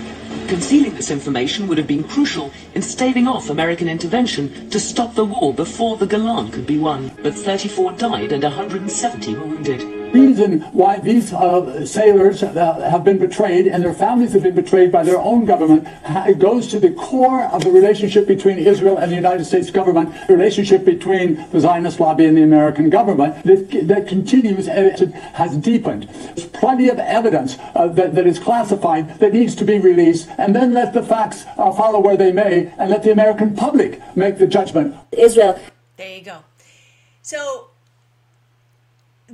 [0.48, 5.24] Concealing this information would have been crucial in staving off American intervention to stop the
[5.24, 7.10] war before the Golan could be won.
[7.22, 10.03] But 34 died and 170 were wounded.
[10.14, 12.54] Reason why these uh, sailors uh,
[12.90, 16.38] have been betrayed and their families have been betrayed by their own government ha- it
[16.38, 20.36] goes to the core of the relationship between Israel and the United States government, the
[20.36, 26.08] relationship between the Zionist lobby and the American government that, that continues and has deepened.
[26.34, 30.54] There's plenty of evidence uh, that, that is classified that needs to be released and
[30.54, 34.38] then let the facts uh, follow where they may and let the American public make
[34.38, 34.96] the judgment.
[35.12, 35.58] Israel
[35.96, 36.38] There you go.
[37.22, 37.70] So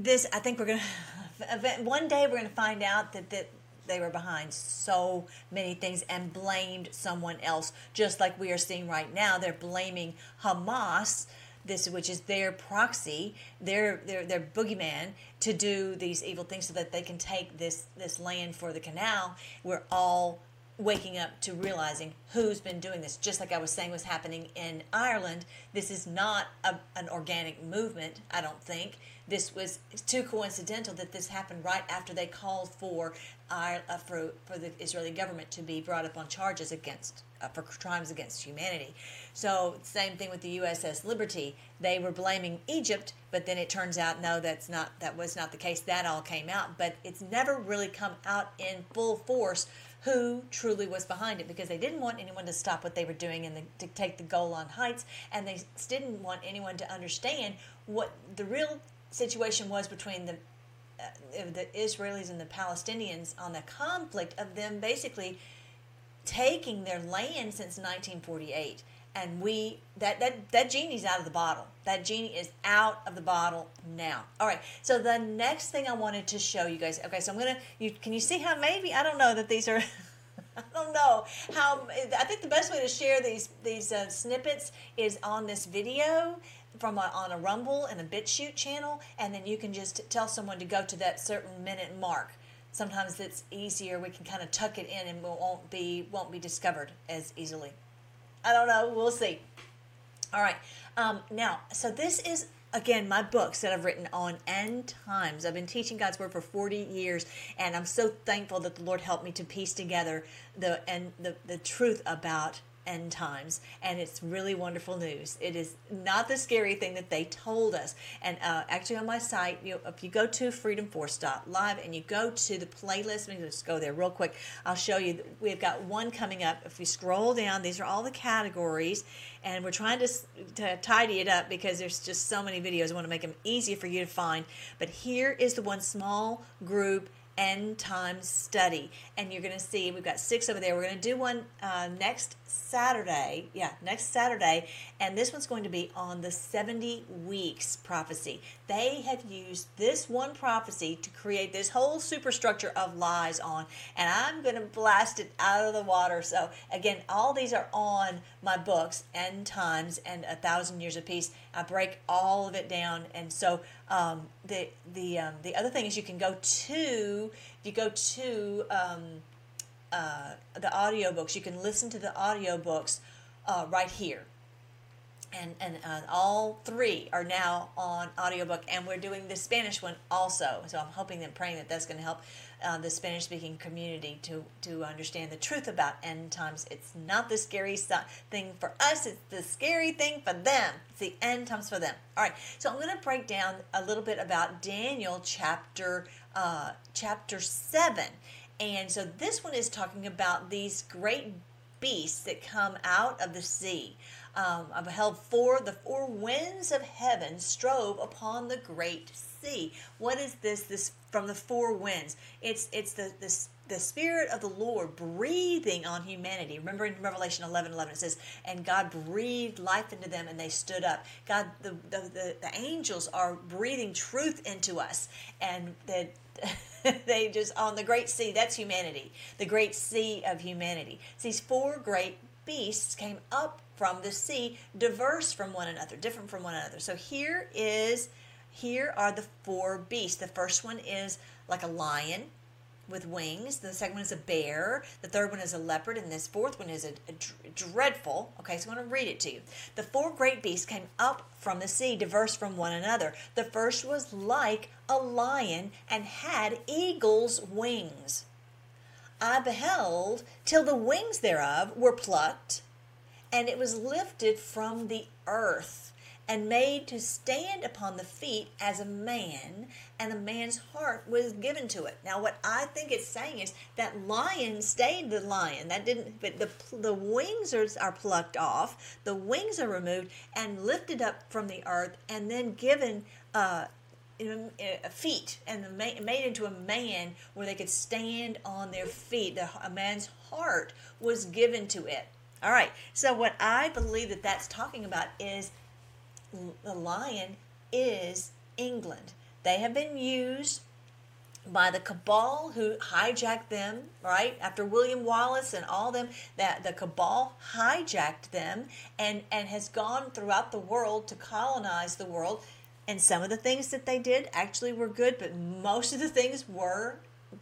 [0.03, 3.51] this, I think we're gonna one day we're gonna find out that that
[3.86, 8.88] they were behind so many things and blamed someone else, just like we are seeing
[8.88, 9.36] right now.
[9.38, 11.26] They're blaming Hamas.
[11.62, 15.09] This, which is their proxy, their their their boogeyman,
[15.40, 18.80] to do these evil things, so that they can take this this land for the
[18.80, 19.36] canal.
[19.62, 20.40] We're all
[20.80, 23.16] waking up to realizing who's been doing this.
[23.18, 25.44] Just like I was saying was happening in Ireland,
[25.74, 28.98] this is not a, an organic movement, I don't think.
[29.31, 33.14] This was too coincidental that this happened right after they called for
[33.49, 37.62] uh, for for the Israeli government to be brought up on charges against uh, for
[37.62, 38.93] crimes against humanity.
[39.33, 41.55] So same thing with the USS Liberty.
[41.81, 45.53] They were blaming Egypt, but then it turns out no, that's not that was not
[45.53, 45.78] the case.
[45.78, 49.68] That all came out, but it's never really come out in full force
[50.03, 53.12] who truly was behind it because they didn't want anyone to stop what they were
[53.12, 57.55] doing and the, to take the Golan Heights, and they didn't want anyone to understand
[57.87, 58.81] what the real
[59.11, 60.37] situation was between the
[61.01, 65.39] uh, the Israelis and the Palestinians on the conflict of them basically
[66.27, 68.83] taking their land since 1948
[69.15, 71.67] and we that that that genie's out of the bottle.
[71.85, 74.25] That genie is out of the bottle now.
[74.39, 74.61] All right.
[74.83, 77.91] So the next thing i wanted to show you guys okay so i'm gonna you
[77.91, 79.83] can you see how maybe i don't know that these are
[80.57, 81.87] I don't know how.
[82.19, 86.37] I think the best way to share these these uh, snippets is on this video
[86.81, 90.26] from a, on a Rumble and a BitChute channel, and then you can just tell
[90.26, 92.33] someone to go to that certain minute mark.
[92.72, 93.99] Sometimes it's easier.
[93.99, 97.33] We can kind of tuck it in, and we won't be won't be discovered as
[97.37, 97.72] easily.
[98.45, 98.93] I don't know.
[98.95, 99.41] We'll see.
[100.33, 100.57] All right.
[100.97, 105.45] Um, now, so this is again my books that I've written on end times.
[105.45, 107.26] I've been teaching God's word for 40 years,
[107.59, 110.24] and I'm so thankful that the Lord helped me to piece together
[110.57, 115.39] the and the, the truth about end times and it's really wonderful news.
[115.41, 117.95] It is not the scary thing that they told us.
[118.22, 122.03] And uh, actually on my site you know, if you go to freedomforce.live and you
[122.03, 124.35] go to the playlist let me just go there real quick.
[124.64, 126.59] I'll show you we've got one coming up.
[126.64, 129.05] If we scroll down these are all the categories
[129.43, 130.09] and we're trying to,
[130.57, 132.91] to tidy it up because there's just so many videos.
[132.91, 134.45] I want to make them easier for you to find.
[134.78, 137.09] But here is the one small group
[137.39, 138.91] end time study.
[139.16, 140.74] And you're going to see we've got six over there.
[140.76, 144.66] We're going to do one uh, next saturday yeah next saturday
[144.98, 148.40] and this one's going to be on the 70 weeks prophecy.
[148.66, 154.09] They have used this one prophecy to create this whole superstructure of lies on and
[154.09, 156.22] i'm going to blast it out of the water.
[156.22, 161.07] So again all these are on my books end times and a thousand years of
[161.07, 161.30] peace.
[161.55, 165.86] I break all of it down and so um, the the um, the other thing
[165.86, 169.22] is you can go to if you go to um,
[169.93, 173.01] uh, the audiobooks you can listen to the audiobooks
[173.47, 174.24] uh, right here.
[175.32, 179.95] And and uh, all three are now on audiobook and we're doing the spanish one
[180.11, 180.62] also.
[180.66, 182.22] So i'm hoping and praying that that's going to help
[182.64, 186.66] uh, the spanish speaking community to to understand the truth about end times.
[186.68, 190.74] It's not the scary thing for us it's the scary thing for them.
[190.88, 191.95] It's the end times for them.
[192.16, 196.72] All right so i'm going to break down a little bit about daniel chapter uh,
[196.93, 198.05] chapter 7
[198.61, 201.33] and so this one is talking about these great
[201.81, 203.97] beasts that come out of the sea.
[204.37, 209.73] Um, I beheld four, the four winds of heaven strove upon the great sea.
[209.99, 210.63] What is this?
[210.63, 212.17] This from the four winds.
[212.41, 216.59] It's it's the this the spirit of the Lord breathing on humanity.
[216.59, 220.49] Remember in Revelation 11, 11, it says, and God breathed life into them and they
[220.49, 221.07] stood up.
[221.27, 225.09] God, the, the, the, the angels are breathing truth into us
[225.41, 226.13] and that
[227.07, 231.01] they just on the great sea that's humanity the great sea of humanity.
[231.22, 236.43] These four great beasts came up from the sea diverse from one another different from
[236.43, 236.81] one another.
[236.81, 238.09] So here is
[238.51, 240.16] here are the four beasts.
[240.16, 241.18] The first one is
[241.49, 242.24] like a lion
[242.91, 243.59] with wings.
[243.59, 244.84] The second one is a bear.
[245.03, 245.97] The third one is a leopard.
[245.97, 246.93] And this fourth one is a,
[247.55, 248.32] dreadful.
[248.41, 249.41] Okay, so I'm going to read it to you.
[249.76, 253.14] The four great beasts came up from the sea, diverse from one another.
[253.34, 258.24] The first was like a lion and had eagle's wings.
[259.20, 262.62] I beheld till the wings thereof were plucked,
[263.30, 265.89] and it was lifted from the earth
[266.31, 269.66] and made to stand upon the feet as a man,
[269.99, 271.99] and a man's heart was given to it.
[272.05, 275.66] Now, what I think it's saying is that lion stayed the lion.
[275.66, 280.64] That didn't, but the the wings are, are plucked off, the wings are removed and
[280.64, 283.05] lifted up from the earth, and then given.
[283.35, 283.64] Uh,
[284.20, 289.37] a, feet and made into a man where they could stand on their feet.
[289.37, 292.07] The, a man's heart was given to it.
[292.43, 292.70] All right.
[292.93, 295.53] So what I believe that that's talking about is
[296.64, 297.37] the lion
[297.72, 299.12] is England.
[299.43, 300.61] They have been used
[301.47, 304.37] by the cabal who hijacked them right?
[304.41, 308.66] After william wallace and all them that the cabal hijacked them
[308.99, 312.45] and and has gone throughout the world to colonize the world.
[312.87, 316.09] And some of the things that they did actually were good but most of the
[316.09, 316.97] things were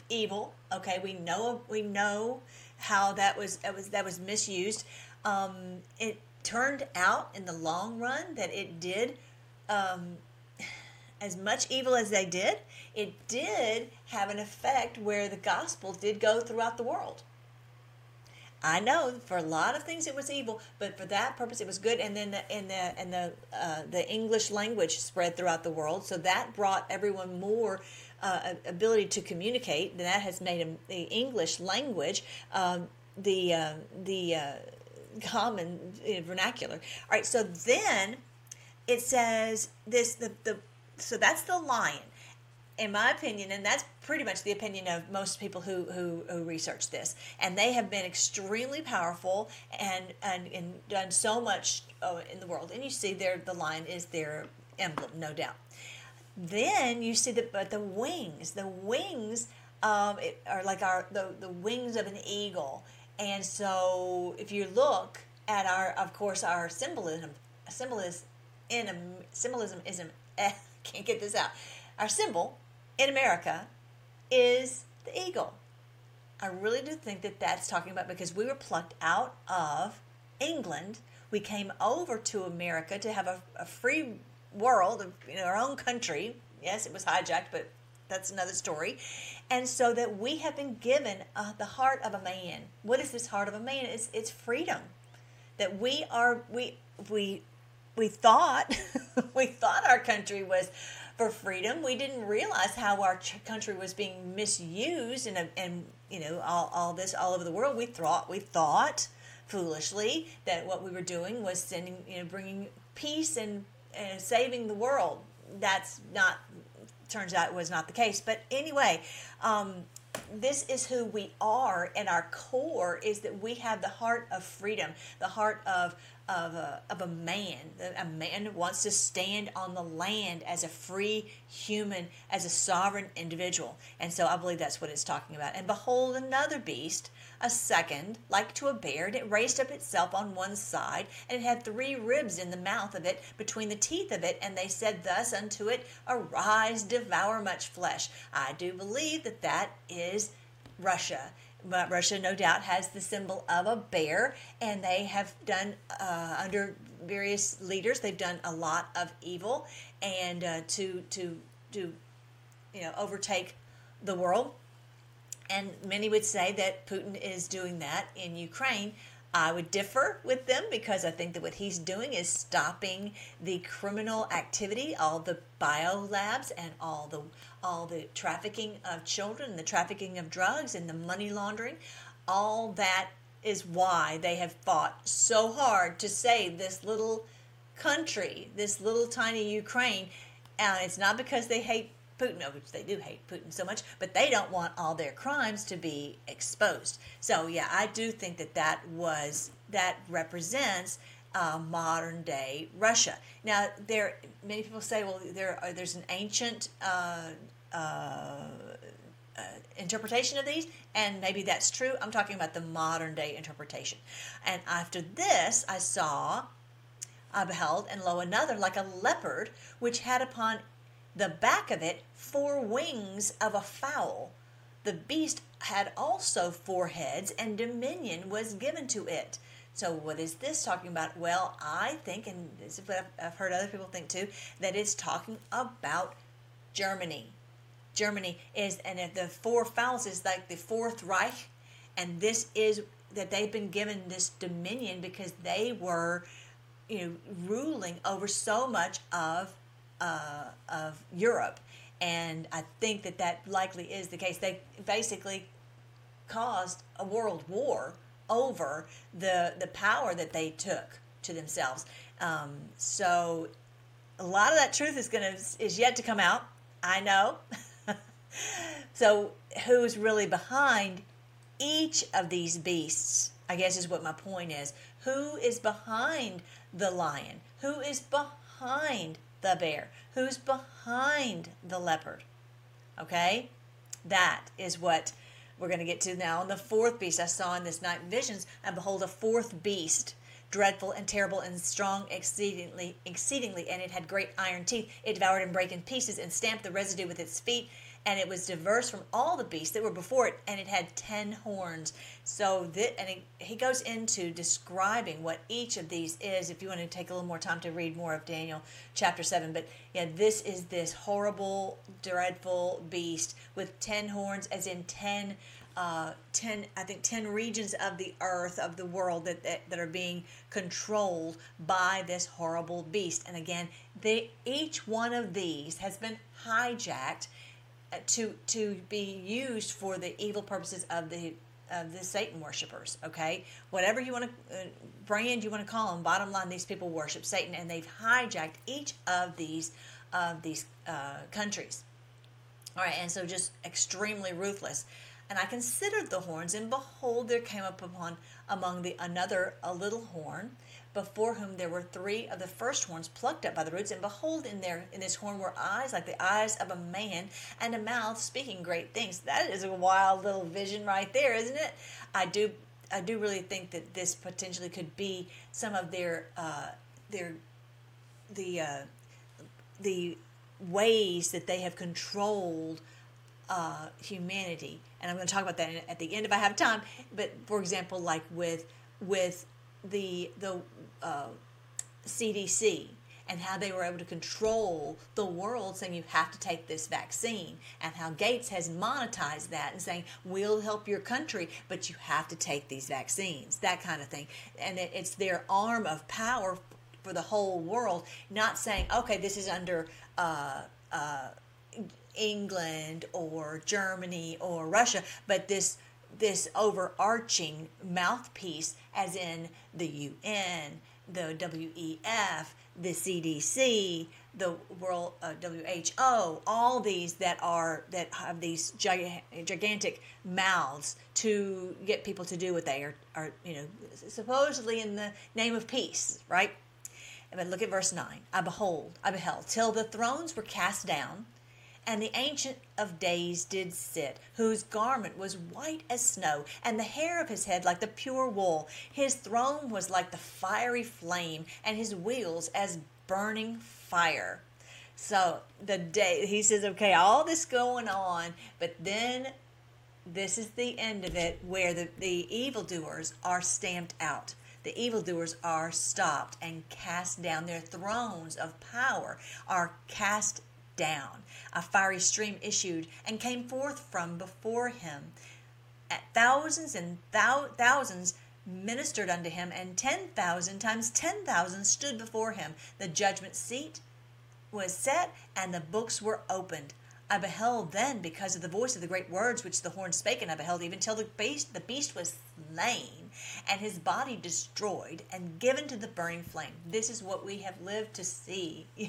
[0.09, 1.01] evil okay?
[1.03, 2.41] We know we know
[2.77, 4.85] how that was that was that was misused.
[5.25, 9.19] Um, it turned out in the long run that it did
[9.69, 10.17] um,
[11.21, 12.59] as much evil as they did
[12.95, 17.23] it did have an effect where the gospel did go throughout the world
[18.63, 21.67] I know for a lot of things it was evil, but for that purpose it
[21.67, 22.01] was good.
[22.01, 26.05] And then the, and the and the uh, the English language spread throughout the world,
[26.05, 27.81] so that brought everyone more
[28.21, 29.93] uh, ability to communicate.
[29.93, 33.73] And that has made the English language um, the uh,
[34.05, 34.35] the
[35.23, 35.93] common
[36.27, 36.75] vernacular.
[36.75, 38.17] All right, so then
[38.87, 40.59] it says this the the
[40.97, 42.03] so that's the lion
[42.79, 46.45] in my opinion, and that's pretty much the opinion of most people who, who, who
[46.45, 52.21] research this, and they have been extremely powerful and, and, and done so much uh,
[52.33, 52.71] in the world.
[52.73, 54.47] And you see, there the lion is their
[54.79, 55.57] emblem, no doubt.
[56.37, 59.49] Then you see the but the wings, the wings
[59.83, 62.85] um, it, are like our the, the wings of an eagle.
[63.19, 67.31] And so if you look at our, of course, our symbolism,
[67.69, 68.29] symbolism
[68.69, 70.11] in symbolism ism.
[70.37, 70.53] Eh,
[70.85, 71.51] can't get this out.
[71.99, 72.59] Our symbol
[72.97, 73.67] in America
[74.31, 75.55] is the eagle.
[76.41, 80.01] I really do think that that's talking about because we were plucked out of
[80.39, 81.01] England.
[81.31, 84.21] We came over to America to have a, a free
[84.53, 86.37] world, you know, our own country.
[86.63, 87.69] Yes, it was hijacked, but
[88.09, 88.99] that's another story.
[89.51, 92.63] And so that we have been given uh, the heart of a man.
[92.83, 93.87] What is this heart of a man?
[93.87, 94.81] It's it's freedom.
[95.57, 96.79] That we are we
[97.09, 97.43] we
[97.97, 98.79] we thought
[99.35, 100.71] we thought our country was
[101.17, 101.83] for freedom.
[101.83, 106.71] We didn't realize how our ch- country was being misused and and you know all,
[106.73, 107.77] all this all over the world.
[107.77, 109.09] We thought we thought
[109.47, 114.69] foolishly that what we were doing was sending you know bringing peace and, and saving
[114.69, 115.21] the world.
[115.61, 116.39] That's not
[117.09, 118.21] turns out it was not the case.
[118.21, 119.01] But anyway,
[119.43, 119.75] um,
[120.33, 124.45] this is who we are, and our core is that we have the heart of
[124.45, 125.95] freedom, the heart of
[126.29, 127.57] of a, of a man.
[127.97, 133.07] A man wants to stand on the land as a free human, as a sovereign
[133.17, 133.79] individual.
[133.99, 135.57] And so I believe that's what it's talking about.
[135.57, 137.11] And behold, another beast,
[137.41, 141.41] a second, like to a bear, and it raised up itself on one side, and
[141.41, 144.39] it had three ribs in the mouth of it, between the teeth of it.
[144.43, 148.09] And they said thus unto it, Arise, devour much flesh.
[148.33, 150.31] I do believe that that is
[150.79, 151.31] Russia
[151.65, 156.77] Russia, no doubt, has the symbol of a bear, and they have done uh, under
[157.05, 158.01] various leaders.
[158.01, 159.67] They've done a lot of evil,
[160.03, 161.37] and uh, to to
[161.73, 161.93] to
[162.75, 163.57] you know overtake
[164.05, 164.53] the world.
[165.51, 168.95] And many would say that Putin is doing that in Ukraine.
[169.33, 173.59] I would differ with them because I think that what he's doing is stopping the
[173.59, 177.23] criminal activity, all the biolabs and all the
[177.63, 181.77] all the trafficking of children, the trafficking of drugs and the money laundering.
[182.27, 183.11] All that
[183.43, 187.27] is why they have fought so hard to save this little
[187.77, 190.09] country, this little tiny Ukraine.
[190.59, 194.15] And it's not because they hate Putin, which they do hate Putin so much, but
[194.15, 197.01] they don't want all their crimes to be exposed.
[197.21, 200.99] So yeah, I do think that that was that represents
[201.35, 203.19] uh, modern day Russia.
[203.45, 206.71] Now, there many people say, well, there are, there's an ancient.
[206.83, 207.31] Uh,
[207.73, 208.49] uh,
[209.37, 209.43] uh,
[209.77, 210.67] interpretation of these,
[210.97, 211.93] and maybe that's true.
[212.03, 213.99] I'm talking about the modern day interpretation.
[214.45, 216.47] And after this, I saw,
[217.33, 220.59] I beheld, and lo, another like a leopard, which had upon
[221.19, 224.31] the back of it four wings of a fowl.
[224.85, 229.39] The beast had also four heads, and dominion was given to it.
[229.75, 231.17] So, what is this talking about?
[231.17, 234.29] Well, I think, and this is what I've, heard other people think too,
[234.61, 236.15] that it's talking about
[236.73, 237.31] Germany.
[237.95, 241.49] Germany is, and if the four fowls is like the Fourth Reich,
[241.97, 242.83] and this is
[243.15, 246.25] that they've been given this dominion because they were
[246.89, 247.13] you know,
[247.47, 249.53] ruling over so much of
[250.01, 251.61] uh, of Europe,
[252.01, 254.39] and I think that that likely is the case.
[254.39, 255.47] They basically
[256.29, 257.95] caused a world war
[258.31, 258.87] over
[259.19, 261.87] the the power that they took to themselves.
[262.21, 263.49] Um, so
[264.19, 266.45] a lot of that truth is gonna is yet to come out.
[266.83, 267.39] I know.
[268.93, 269.33] so
[269.67, 271.03] who's really behind
[271.59, 273.33] each of these beasts?
[273.49, 274.75] I guess is what my point is.
[275.01, 276.43] Who is behind
[276.73, 277.41] the lion?
[277.61, 279.91] Who is behind the bear?
[280.15, 282.25] Who's behind the leopard?
[283.01, 283.51] Okay?
[284.05, 285.13] That is what
[285.59, 286.43] we're going to get to now.
[286.43, 290.15] And the fourth beast I saw in this night visions, and behold, a fourth beast,
[290.51, 294.91] dreadful and terrible and strong exceedingly, exceedingly, and it had great iron teeth.
[295.05, 297.69] It devoured and brake in pieces and stamped the residue with its feet.
[298.09, 300.97] And it was diverse from all the beasts that were before it, and it had
[300.97, 301.93] ten horns.
[302.25, 306.49] So that, and he, goes into describing what each of these is.
[306.49, 308.63] If you want to take a little more time to read more of Daniel
[308.95, 314.85] chapter seven, but yeah, this is this horrible, dreadful beast with ten horns, as in
[314.85, 315.37] ten
[315.77, 319.79] uh, 10 i think 10 regions of the earth of the world that, that, that
[319.79, 321.37] are being controlled
[321.69, 323.69] by this horrible beast and again
[324.01, 327.29] they each one of these has been hijacked
[328.07, 331.35] to to be used for the evil purposes of the
[331.71, 333.45] of the satan worshipers okay?
[333.71, 334.65] Whatever you want to uh,
[335.07, 338.55] brand you want to call them bottom line these people worship satan and they've hijacked
[338.67, 339.73] each of these
[340.13, 341.85] of these uh, countries.
[342.77, 344.85] All right and so just extremely ruthless.
[345.31, 348.17] And I considered the horns, and behold, there came up upon
[348.49, 350.57] among the another a little horn,
[350.99, 353.93] before whom there were three of the first horns plucked up by the roots.
[353.93, 357.29] And behold, in there in this horn were eyes like the eyes of a man,
[357.61, 359.21] and a mouth speaking great things.
[359.21, 361.73] That is a wild little vision right there, isn't it?
[362.13, 362.51] I do
[362.91, 366.71] I do really think that this potentially could be some of their uh,
[367.11, 367.35] their
[368.35, 368.83] the uh,
[369.81, 370.19] the
[370.59, 372.81] ways that they have controlled
[373.49, 376.57] uh, humanity, and I'm going to talk about that at the end if I have
[376.57, 376.81] time.
[377.15, 378.67] But for example, like with
[379.01, 379.47] with
[379.85, 380.61] the the
[381.03, 381.29] uh,
[382.07, 382.89] CDC
[383.29, 386.87] and how they were able to control the world, saying you have to take this
[386.87, 391.97] vaccine, and how Gates has monetized that and saying we'll help your country, but you
[392.01, 394.27] have to take these vaccines, that kind of thing.
[394.59, 396.59] And it, it's their arm of power
[397.03, 399.87] for the whole world, not saying okay, this is under.
[400.17, 401.29] Uh, uh,
[402.15, 405.79] England or Germany or Russia, but this
[406.19, 410.81] this overarching mouthpiece, as in the UN,
[411.13, 412.47] the WEF,
[412.81, 414.07] the CDC,
[414.37, 422.05] the World uh, WHO, all these that are that have these gigantic mouths to get
[422.05, 423.65] people to do what they are, are you know,
[424.09, 426.53] supposedly in the name of peace, right?
[427.35, 428.07] But look at verse 9.
[428.33, 431.27] I behold, I beheld, till the thrones were cast down,
[431.89, 436.85] and the Ancient of Days did sit, whose garment was white as snow, and the
[436.85, 438.69] hair of his head like the pure wool.
[438.93, 444.43] His throne was like the fiery flame, and his wheels as burning fire.
[444.97, 449.29] So the day he says, okay, all this going on, but then
[450.05, 454.35] this is the end of it where the, the evildoers are stamped out.
[454.63, 457.47] The evildoers are stopped and cast down.
[457.47, 459.19] Their thrones of power
[459.49, 460.43] are cast
[460.79, 461.25] down.
[461.53, 465.13] A fiery stream issued and came forth from before him.
[466.15, 468.15] Thousands and thou- thousands
[468.47, 472.55] ministered unto him, and ten thousand times ten thousand stood before him.
[472.79, 473.81] The judgment seat
[474.51, 476.73] was set, and the books were opened.
[477.11, 480.21] I beheld then, because of the voice of the great words which the horn spake,
[480.21, 482.17] and I beheld even till the beast, the beast was
[482.53, 483.11] slain,
[483.49, 486.53] and his body destroyed, and given to the burning flame.
[486.67, 488.67] This is what we have lived to see.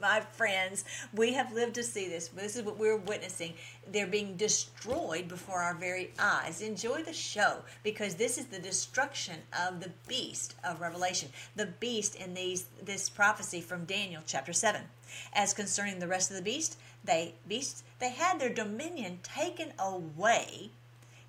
[0.00, 2.28] my friends, we have lived to see this.
[2.28, 3.54] This is what we're witnessing.
[3.90, 6.60] They're being destroyed before our very eyes.
[6.60, 9.36] Enjoy the show because this is the destruction
[9.66, 11.28] of the beast of Revelation.
[11.56, 14.82] The beast in these this prophecy from Daniel chapter 7.
[15.32, 20.70] As concerning the rest of the beast, they beasts, they had their dominion taken away,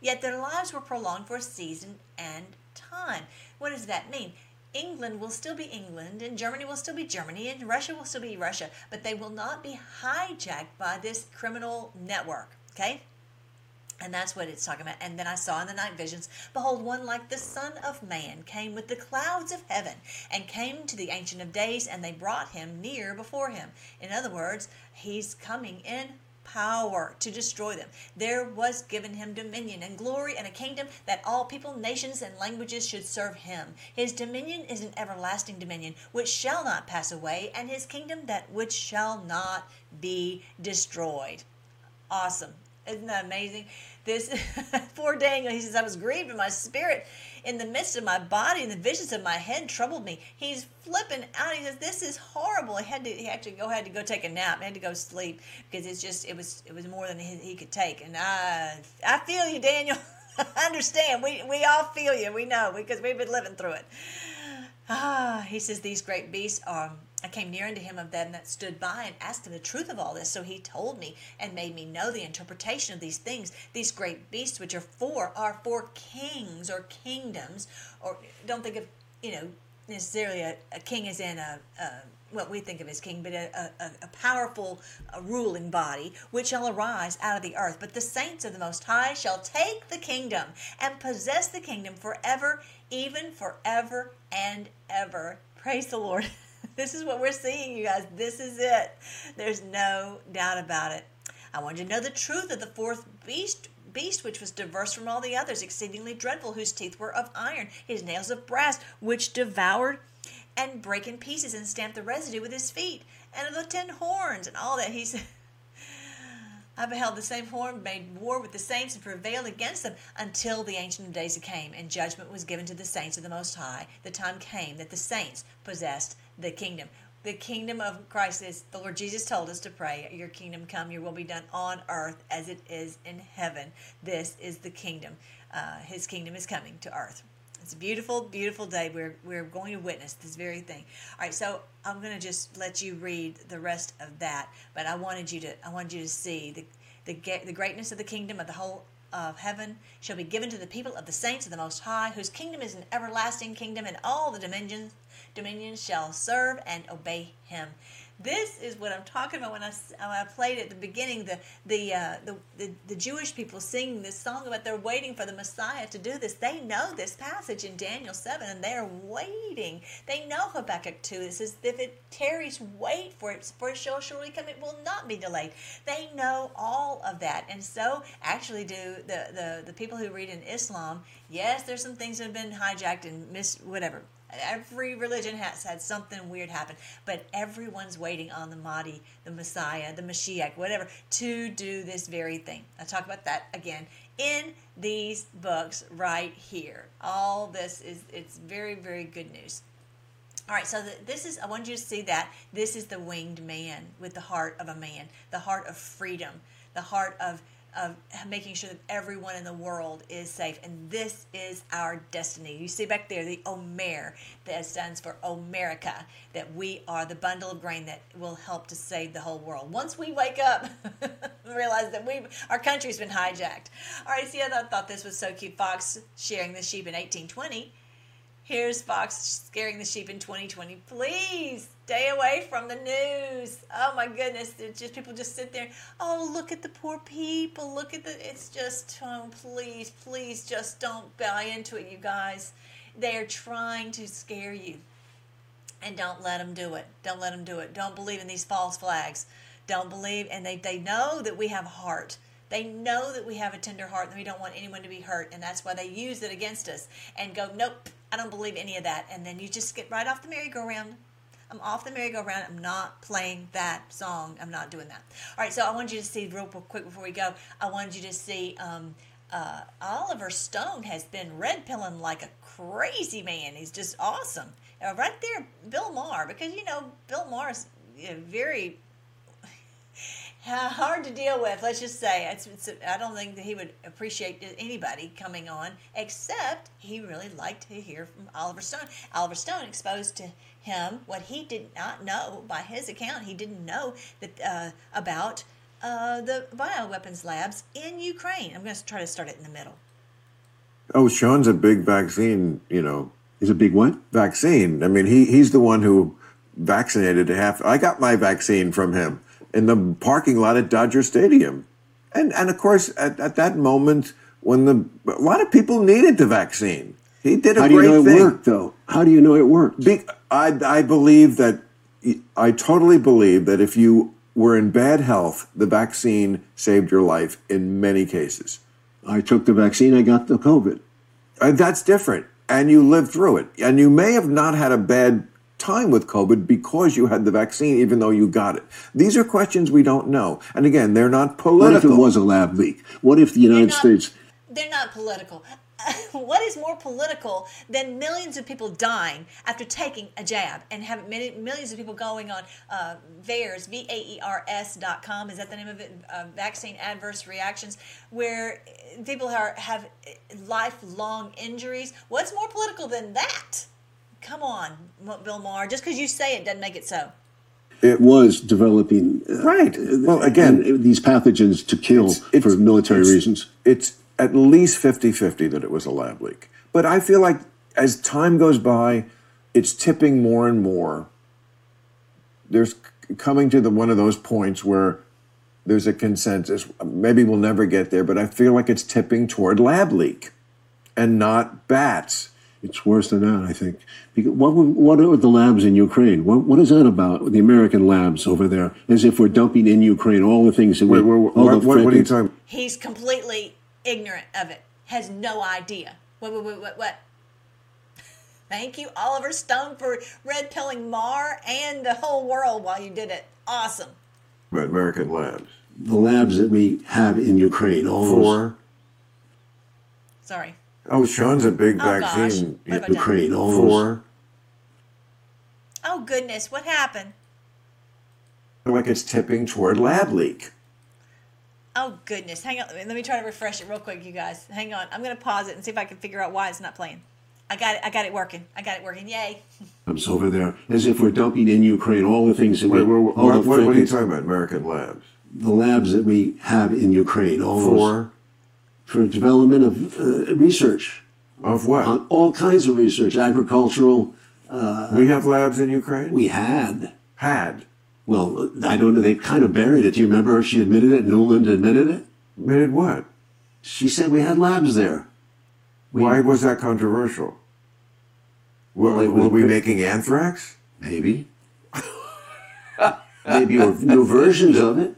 [0.02, 2.46] yet their lives were prolonged for a season and
[2.76, 3.24] time.
[3.58, 4.34] What does that mean?
[4.74, 8.22] England will still be England, and Germany will still be Germany, and Russia will still
[8.22, 12.56] be Russia, but they will not be hijacked by this criminal network.
[12.74, 13.02] Okay?
[14.02, 14.96] And that's what it's talking about.
[15.02, 18.44] And then I saw in the night visions, behold, one like the Son of Man
[18.44, 19.96] came with the clouds of heaven
[20.32, 23.72] and came to the Ancient of Days, and they brought him near before him.
[24.00, 26.14] In other words, he's coming in
[26.54, 27.90] power to destroy them.
[28.16, 32.38] There was given him dominion and glory and a kingdom that all people, nations, and
[32.38, 33.74] languages should serve him.
[33.94, 38.52] His dominion is an everlasting dominion which shall not pass away, and his kingdom that
[38.52, 39.70] which shall not
[40.02, 41.44] be destroyed.
[42.10, 42.54] Awesome.
[42.88, 43.66] Isn't that amazing?
[44.06, 44.34] This
[44.96, 47.06] poor Daniel, he says, I was grieved in my spirit
[47.44, 50.20] in the midst of my body, and the visions of my head troubled me.
[50.38, 51.54] He's flipping out.
[51.54, 54.24] He says, "This is horrible." He had to he to go had to go take
[54.24, 54.60] a nap.
[54.60, 57.36] He had to go sleep because it's just it was it was more than he,
[57.36, 58.04] he could take.
[58.04, 59.98] And I I feel you, Daniel.
[60.38, 61.24] I understand.
[61.24, 62.32] We we all feel you.
[62.34, 63.86] We know because we've been living through it.
[64.90, 66.92] Ah, he says these great beasts are.
[67.24, 69.90] I came near unto him of them that stood by and asked him the truth
[69.90, 70.30] of all this.
[70.30, 73.52] So he told me and made me know the interpretation of these things.
[73.74, 77.68] These great beasts, which are four, are four kings or kingdoms.
[78.00, 78.86] Or don't think of,
[79.22, 79.48] you know,
[79.88, 81.90] necessarily a, a king as in a, a
[82.32, 84.80] what we think of as king, but a, a, a powerful
[85.14, 87.78] uh ruling body, which shall arise out of the earth.
[87.80, 90.46] But the saints of the Most High shall take the kingdom
[90.80, 92.62] and possess the kingdom forever,
[92.92, 95.40] even forever and ever.
[95.56, 96.26] Praise the Lord.
[96.80, 98.08] this is what we're seeing, you guys.
[98.16, 98.92] This is it.
[99.36, 101.04] There's no doubt about it.
[101.54, 104.94] I want you to know the truth of the fourth beast beast which was diverse
[104.94, 108.80] from all the others, exceedingly dreadful, whose teeth were of iron, his nails of brass,
[109.02, 110.00] which devoured
[110.56, 113.02] and break in pieces and stamped the residue with his feet,
[113.34, 114.92] and of the ten horns and all that.
[114.92, 115.24] He said,
[116.78, 120.64] I beheld the same horn made war with the saints and prevailed against them until
[120.64, 123.86] the Ancient Days came, and judgment was given to the saints of the Most High.
[124.04, 126.90] The time came that the saints possessed the kingdom.
[127.24, 130.90] The kingdom of Christ is, the Lord Jesus told us to pray, Your kingdom come,
[130.90, 133.72] your will be done on earth as it is in heaven.
[134.04, 135.18] This is the kingdom.
[135.54, 137.24] Uh, his kingdom is coming to earth.
[137.62, 138.90] It's a beautiful, beautiful day.
[138.94, 140.86] We're, we're going to witness this very thing.
[141.20, 144.86] All right, so I'm going to just let you read the rest of that, but
[144.86, 146.66] I wanted you to I wanted you to see the
[147.06, 150.58] the, the greatness of the kingdom of the whole of heaven shall be given to
[150.58, 153.86] the people of the saints of the Most High, whose kingdom is an everlasting kingdom,
[153.86, 154.94] and all the dominions
[155.36, 157.70] dominions shall serve and obey him.
[158.22, 161.40] This is what I'm talking about when I, when I played at the beginning the
[161.66, 165.32] the, uh, the the the Jewish people singing this song about they're waiting for the
[165.32, 166.34] Messiah to do this.
[166.34, 169.82] They know this passage in Daniel seven, and they're waiting.
[170.06, 171.22] They know Habakkuk two.
[171.22, 174.50] It says, "If it tarries, wait for it, for it shall surely come.
[174.50, 175.54] It will not be delayed."
[175.86, 180.28] They know all of that, and so actually, do the the the people who read
[180.28, 181.04] in Islam?
[181.30, 184.02] Yes, there's some things that have been hijacked and mis whatever.
[184.32, 186.76] Every religion has had something weird happen,
[187.06, 192.38] but everyone's waiting on the Mahdi, the Messiah, the Mashiach, whatever, to do this very
[192.38, 192.64] thing.
[192.80, 196.86] I'll talk about that again in these books right here.
[197.02, 199.64] All this is, it's very, very good news.
[200.48, 202.32] All right, so this is, I want you to see that.
[202.54, 206.42] This is the winged man with the heart of a man, the heart of freedom,
[206.74, 207.42] the heart of
[207.78, 207.96] of
[208.28, 210.60] making sure that everyone in the world is safe.
[210.64, 212.58] And this is our destiny.
[212.58, 214.16] You see back there the Omer
[214.46, 216.04] that stands for Omerica,
[216.34, 219.72] that we are the bundle of grain that will help to save the whole world.
[219.72, 220.70] Once we wake up,
[221.48, 223.68] realize that we our country's been hijacked.
[224.06, 225.58] All right, see, I thought, thought this was so cute.
[225.58, 227.74] Fox sharing the sheep in 1820.
[228.44, 230.82] Here's Fox scaring the sheep in 2020.
[230.88, 233.64] Please stay away from the news.
[233.76, 235.70] Oh my goodness, it's just people just sit there.
[236.00, 237.74] Oh, look at the poor people.
[237.74, 238.12] Look at the.
[238.20, 242.54] It's just oh, please, please, just don't buy into it, you guys.
[242.96, 244.76] They are trying to scare you,
[245.82, 246.86] and don't let them do it.
[247.02, 247.74] Don't let them do it.
[247.74, 249.26] Don't believe in these false flags.
[249.66, 252.20] Don't believe, and they they know that we have a heart.
[252.50, 255.02] They know that we have a tender heart and we don't want anyone to be
[255.02, 256.88] hurt, and that's why they use it against us
[257.18, 259.08] and go, nope, I don't believe any of that.
[259.12, 260.96] And then you just get right off the merry-go-round.
[261.52, 262.46] I'm off the merry-go-round.
[262.48, 264.38] I'm not playing that song.
[264.42, 265.04] I'm not doing that.
[265.38, 267.34] All right, so I wanted you to see real quick before we go.
[267.60, 268.94] I wanted you to see um,
[269.32, 273.54] uh, Oliver Stone has been red pilling like a crazy man.
[273.56, 274.50] He's just awesome.
[274.82, 278.80] Right there, Bill Maher, because you know Bill Maher is you know, very
[280.50, 281.62] hard to deal with.
[281.64, 285.72] Let's just say it's, it's, I don't think that he would appreciate anybody coming on,
[285.96, 288.88] except he really liked to hear from Oliver Stone.
[289.14, 290.30] Oliver Stone exposed to
[290.62, 293.24] him what he did not know by his account.
[293.24, 295.44] He didn't know that uh, about
[295.82, 298.52] uh, the bioweapons labs in Ukraine.
[298.56, 299.76] I'm going to try to start it in the middle.
[300.94, 303.12] Oh, Sean's a big vaccine, you know.
[303.40, 303.98] He's a big what?
[304.12, 304.84] Vaccine.
[304.84, 306.18] I mean, he he's the one who
[306.58, 307.64] vaccinated half.
[307.64, 309.22] I got my vaccine from him
[309.54, 311.66] in the parking lot at Dodger Stadium.
[312.14, 316.18] And and of course, at, at that moment when the a lot of people needed
[316.18, 318.20] the vaccine, he did a How do you great know it thing.
[318.20, 318.74] worked, though?
[318.88, 319.84] How do you know it worked?
[319.84, 321.62] Be, I I believe that
[322.38, 327.38] I totally believe that if you were in bad health, the vaccine saved your life
[327.50, 328.60] in many cases.
[329.06, 330.80] I took the vaccine, I got the COVID.
[331.42, 332.26] Uh, that's different.
[332.48, 333.48] And you lived through it.
[333.60, 335.28] And you may have not had a bad
[335.60, 338.64] time with COVID because you had the vaccine, even though you got it.
[338.96, 340.40] These are questions we don't know.
[340.56, 341.74] And again, they're not political.
[341.74, 342.86] What if it was a lab leak?
[343.02, 344.12] What if the United States
[344.50, 345.44] They're not political.
[346.12, 351.10] what is more political than millions of people dying after taking a jab and having
[351.10, 352.96] many, millions of people going on uh,
[353.26, 355.92] VAERS, V A E R S dot com, is that the name of it?
[356.14, 357.78] Uh, vaccine adverse reactions,
[358.10, 358.64] where
[359.06, 359.90] people are, have
[360.48, 361.94] lifelong injuries.
[362.10, 363.66] What's more political than that?
[364.22, 364.78] Come on,
[365.24, 365.68] Bill Maher.
[365.68, 367.12] Just because you say it doesn't make it so.
[367.82, 369.76] it was developing uh, right?
[369.78, 373.48] Well, again, and these pathogens to kill for military it's- reasons.
[373.66, 376.50] It's at least 50 50 that it was a lab leak.
[376.74, 377.40] But I feel like
[377.78, 379.06] as time goes by,
[379.54, 381.08] it's tipping more and more.
[382.50, 382.76] There's
[383.18, 385.00] coming to the one of those points where
[385.66, 386.68] there's a consensus.
[386.84, 390.32] Maybe we'll never get there, but I feel like it's tipping toward lab leak
[390.98, 392.30] and not bats.
[392.62, 393.80] It's worse than that, I think.
[394.14, 396.26] Because what what are the labs in Ukraine?
[396.26, 397.32] What what is that about?
[397.32, 400.88] The American labs over there, as if we're dumping in Ukraine all the things that
[400.88, 401.00] we.
[401.02, 403.56] Wait, wait, all what- the what- what are you frickin- talking He's completely
[403.86, 405.96] ignorant of it, has no idea.
[406.20, 407.00] What, what, what, what, what?
[408.50, 413.10] Thank you, Oliver Stone, for red pilling Maher and the whole world while you did
[413.10, 413.26] it.
[413.48, 413.92] Awesome.
[414.52, 415.48] But American labs.
[415.78, 418.56] The labs that we have in Ukraine, all those For
[420.24, 420.56] Sorry.
[420.90, 422.14] Oh, Sean's a big Oh, gosh.
[422.16, 422.60] vaccine.
[422.66, 422.90] What?
[422.90, 424.04] Ukraine, all for
[425.86, 426.52] Oh, goodness.
[426.52, 427.14] What happened?
[428.66, 430.52] like it's tipping toward lab leak.
[431.76, 432.44] Oh, goodness.
[432.44, 432.68] Hang on.
[432.76, 434.46] Let me try to refresh it real quick, you guys.
[434.48, 434.86] Hang on.
[434.92, 436.76] I'm going to pause it and see if I can figure out why it's not
[436.76, 437.02] playing.
[437.50, 437.82] I got it.
[437.84, 438.46] I got it working.
[438.56, 439.08] I got it working.
[439.10, 439.42] Yay.
[439.88, 442.94] labs over there, as if we're dumping in Ukraine all the things that Wait, we.
[442.94, 444.20] wait, all what, the what, what are you talking about?
[444.20, 445.04] American labs.
[445.34, 448.08] The labs that we have in Ukraine, all those-
[448.90, 451.04] For development of uh, research
[451.44, 451.86] of what?
[451.86, 454.16] on all kinds of research, agricultural.
[454.50, 456.12] Uh, we have labs in Ukraine.
[456.12, 456.94] We had.
[457.18, 457.66] Had.
[458.08, 459.02] Well, I don't know.
[459.02, 459.94] They kind of buried it.
[459.94, 461.06] Do you remember she admitted it?
[461.06, 462.06] Nuland admitted it.
[462.36, 463.06] Admitted what?
[463.62, 465.06] She said we had labs there.
[465.92, 467.38] Why was that controversial?
[468.74, 470.58] Were, Well, were we making anthrax?
[470.80, 471.28] Maybe.
[473.28, 474.96] Maybe or new versions of it.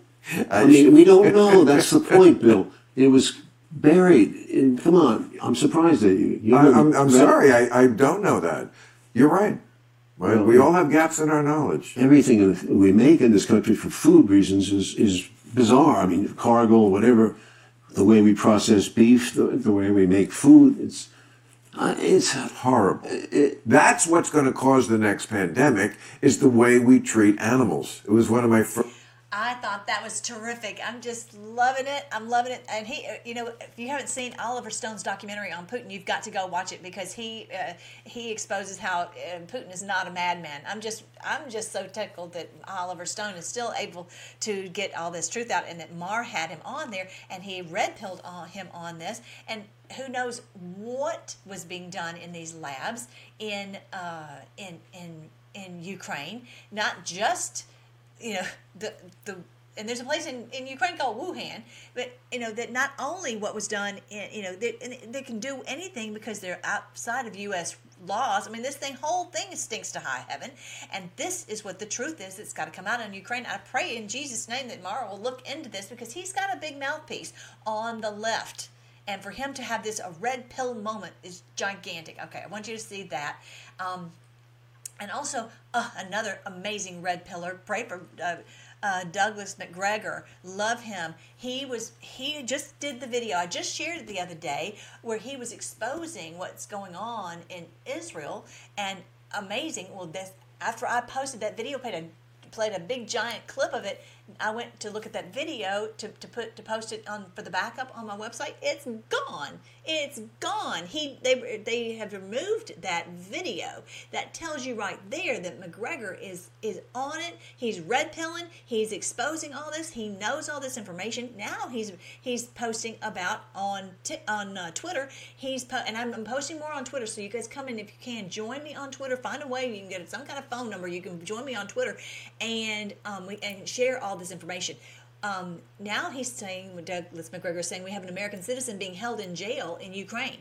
[0.49, 1.65] I I mean, we don't know.
[1.65, 2.71] That's the point, Bill.
[2.95, 3.41] It was
[3.71, 4.33] buried.
[4.49, 6.39] And come on, I'm surprised at you.
[6.41, 8.69] you I, I'm, I'm sorry, I, I don't know that.
[9.13, 9.59] You're right.
[10.17, 11.95] Well, Well, we all have gaps in our knowledge.
[11.97, 15.97] Everything we make in this country for food reasons is, is bizarre.
[15.97, 17.35] I mean, Cargill, whatever,
[17.91, 21.09] the way we process beef, the, the way we make food, it's
[21.73, 23.09] uh, it's Horrible.
[23.65, 28.01] That's what's going to cause the next pandemic is the way we treat animals.
[28.03, 28.63] It was one of my
[29.33, 30.81] I thought that was terrific.
[30.85, 32.05] I'm just loving it.
[32.11, 32.65] I'm loving it.
[32.67, 36.21] And he, you know, if you haven't seen Oliver Stone's documentary on Putin, you've got
[36.23, 37.73] to go watch it because he uh,
[38.03, 40.61] he exposes how uh, Putin is not a madman.
[40.67, 44.09] I'm just I'm just so tickled that Oliver Stone is still able
[44.41, 47.61] to get all this truth out, and that Maher had him on there, and he
[47.61, 49.63] red pilled on him on this, and
[49.95, 50.41] who knows
[50.75, 53.07] what was being done in these labs
[53.39, 57.65] in uh, in in in Ukraine, not just
[58.21, 58.45] you know
[58.79, 58.93] the
[59.25, 59.37] the
[59.77, 61.63] and there's a place in, in Ukraine called Wuhan,
[61.93, 64.73] but you know that not only what was done in you know they,
[65.09, 67.77] they can do anything because they're outside of U.S.
[68.05, 68.47] laws.
[68.47, 70.51] I mean, this thing whole thing stinks to high heaven,
[70.91, 72.37] and this is what the truth is.
[72.37, 73.45] It's got to come out in Ukraine.
[73.45, 76.57] I pray in Jesus' name that Maher will look into this because he's got a
[76.57, 77.33] big mouthpiece
[77.65, 78.69] on the left.
[79.07, 82.17] And for him to have this a red pill moment is gigantic.
[82.25, 83.37] Okay, I want you to see that.
[83.79, 84.11] Um,
[85.01, 87.59] and also uh, another amazing red pillar.
[87.65, 88.35] Pray for uh,
[88.83, 90.25] uh, Douglas Macgregor.
[90.43, 91.15] Love him.
[91.35, 93.35] He was he just did the video.
[93.37, 97.65] I just shared it the other day where he was exposing what's going on in
[97.85, 98.45] Israel
[98.77, 98.99] and
[99.37, 99.87] amazing.
[99.93, 100.31] Well, this
[100.61, 102.05] after I posted that video, played a
[102.51, 104.01] played a big giant clip of it.
[104.39, 107.41] I went to look at that video to, to put to post it on for
[107.41, 108.53] the backup on my website.
[108.61, 109.59] It's gone.
[109.83, 110.85] It's gone.
[110.85, 113.83] He they they have removed that video.
[114.11, 117.39] That tells you right there that Macgregor is is on it.
[117.57, 118.45] He's red pilling.
[118.63, 119.89] He's exposing all this.
[119.89, 121.33] He knows all this information.
[121.35, 125.09] Now he's he's posting about on t- on uh, Twitter.
[125.35, 127.07] He's po- and I'm, I'm posting more on Twitter.
[127.07, 128.29] So you guys come in if you can.
[128.29, 129.17] Join me on Twitter.
[129.17, 130.87] Find a way you can get some kind of phone number.
[130.87, 131.97] You can join me on Twitter
[132.39, 134.75] and um, we and share all this information.
[135.23, 139.19] Um, now he's saying, Douglas Macgregor is saying, we have an American citizen being held
[139.19, 140.39] in jail in Ukraine.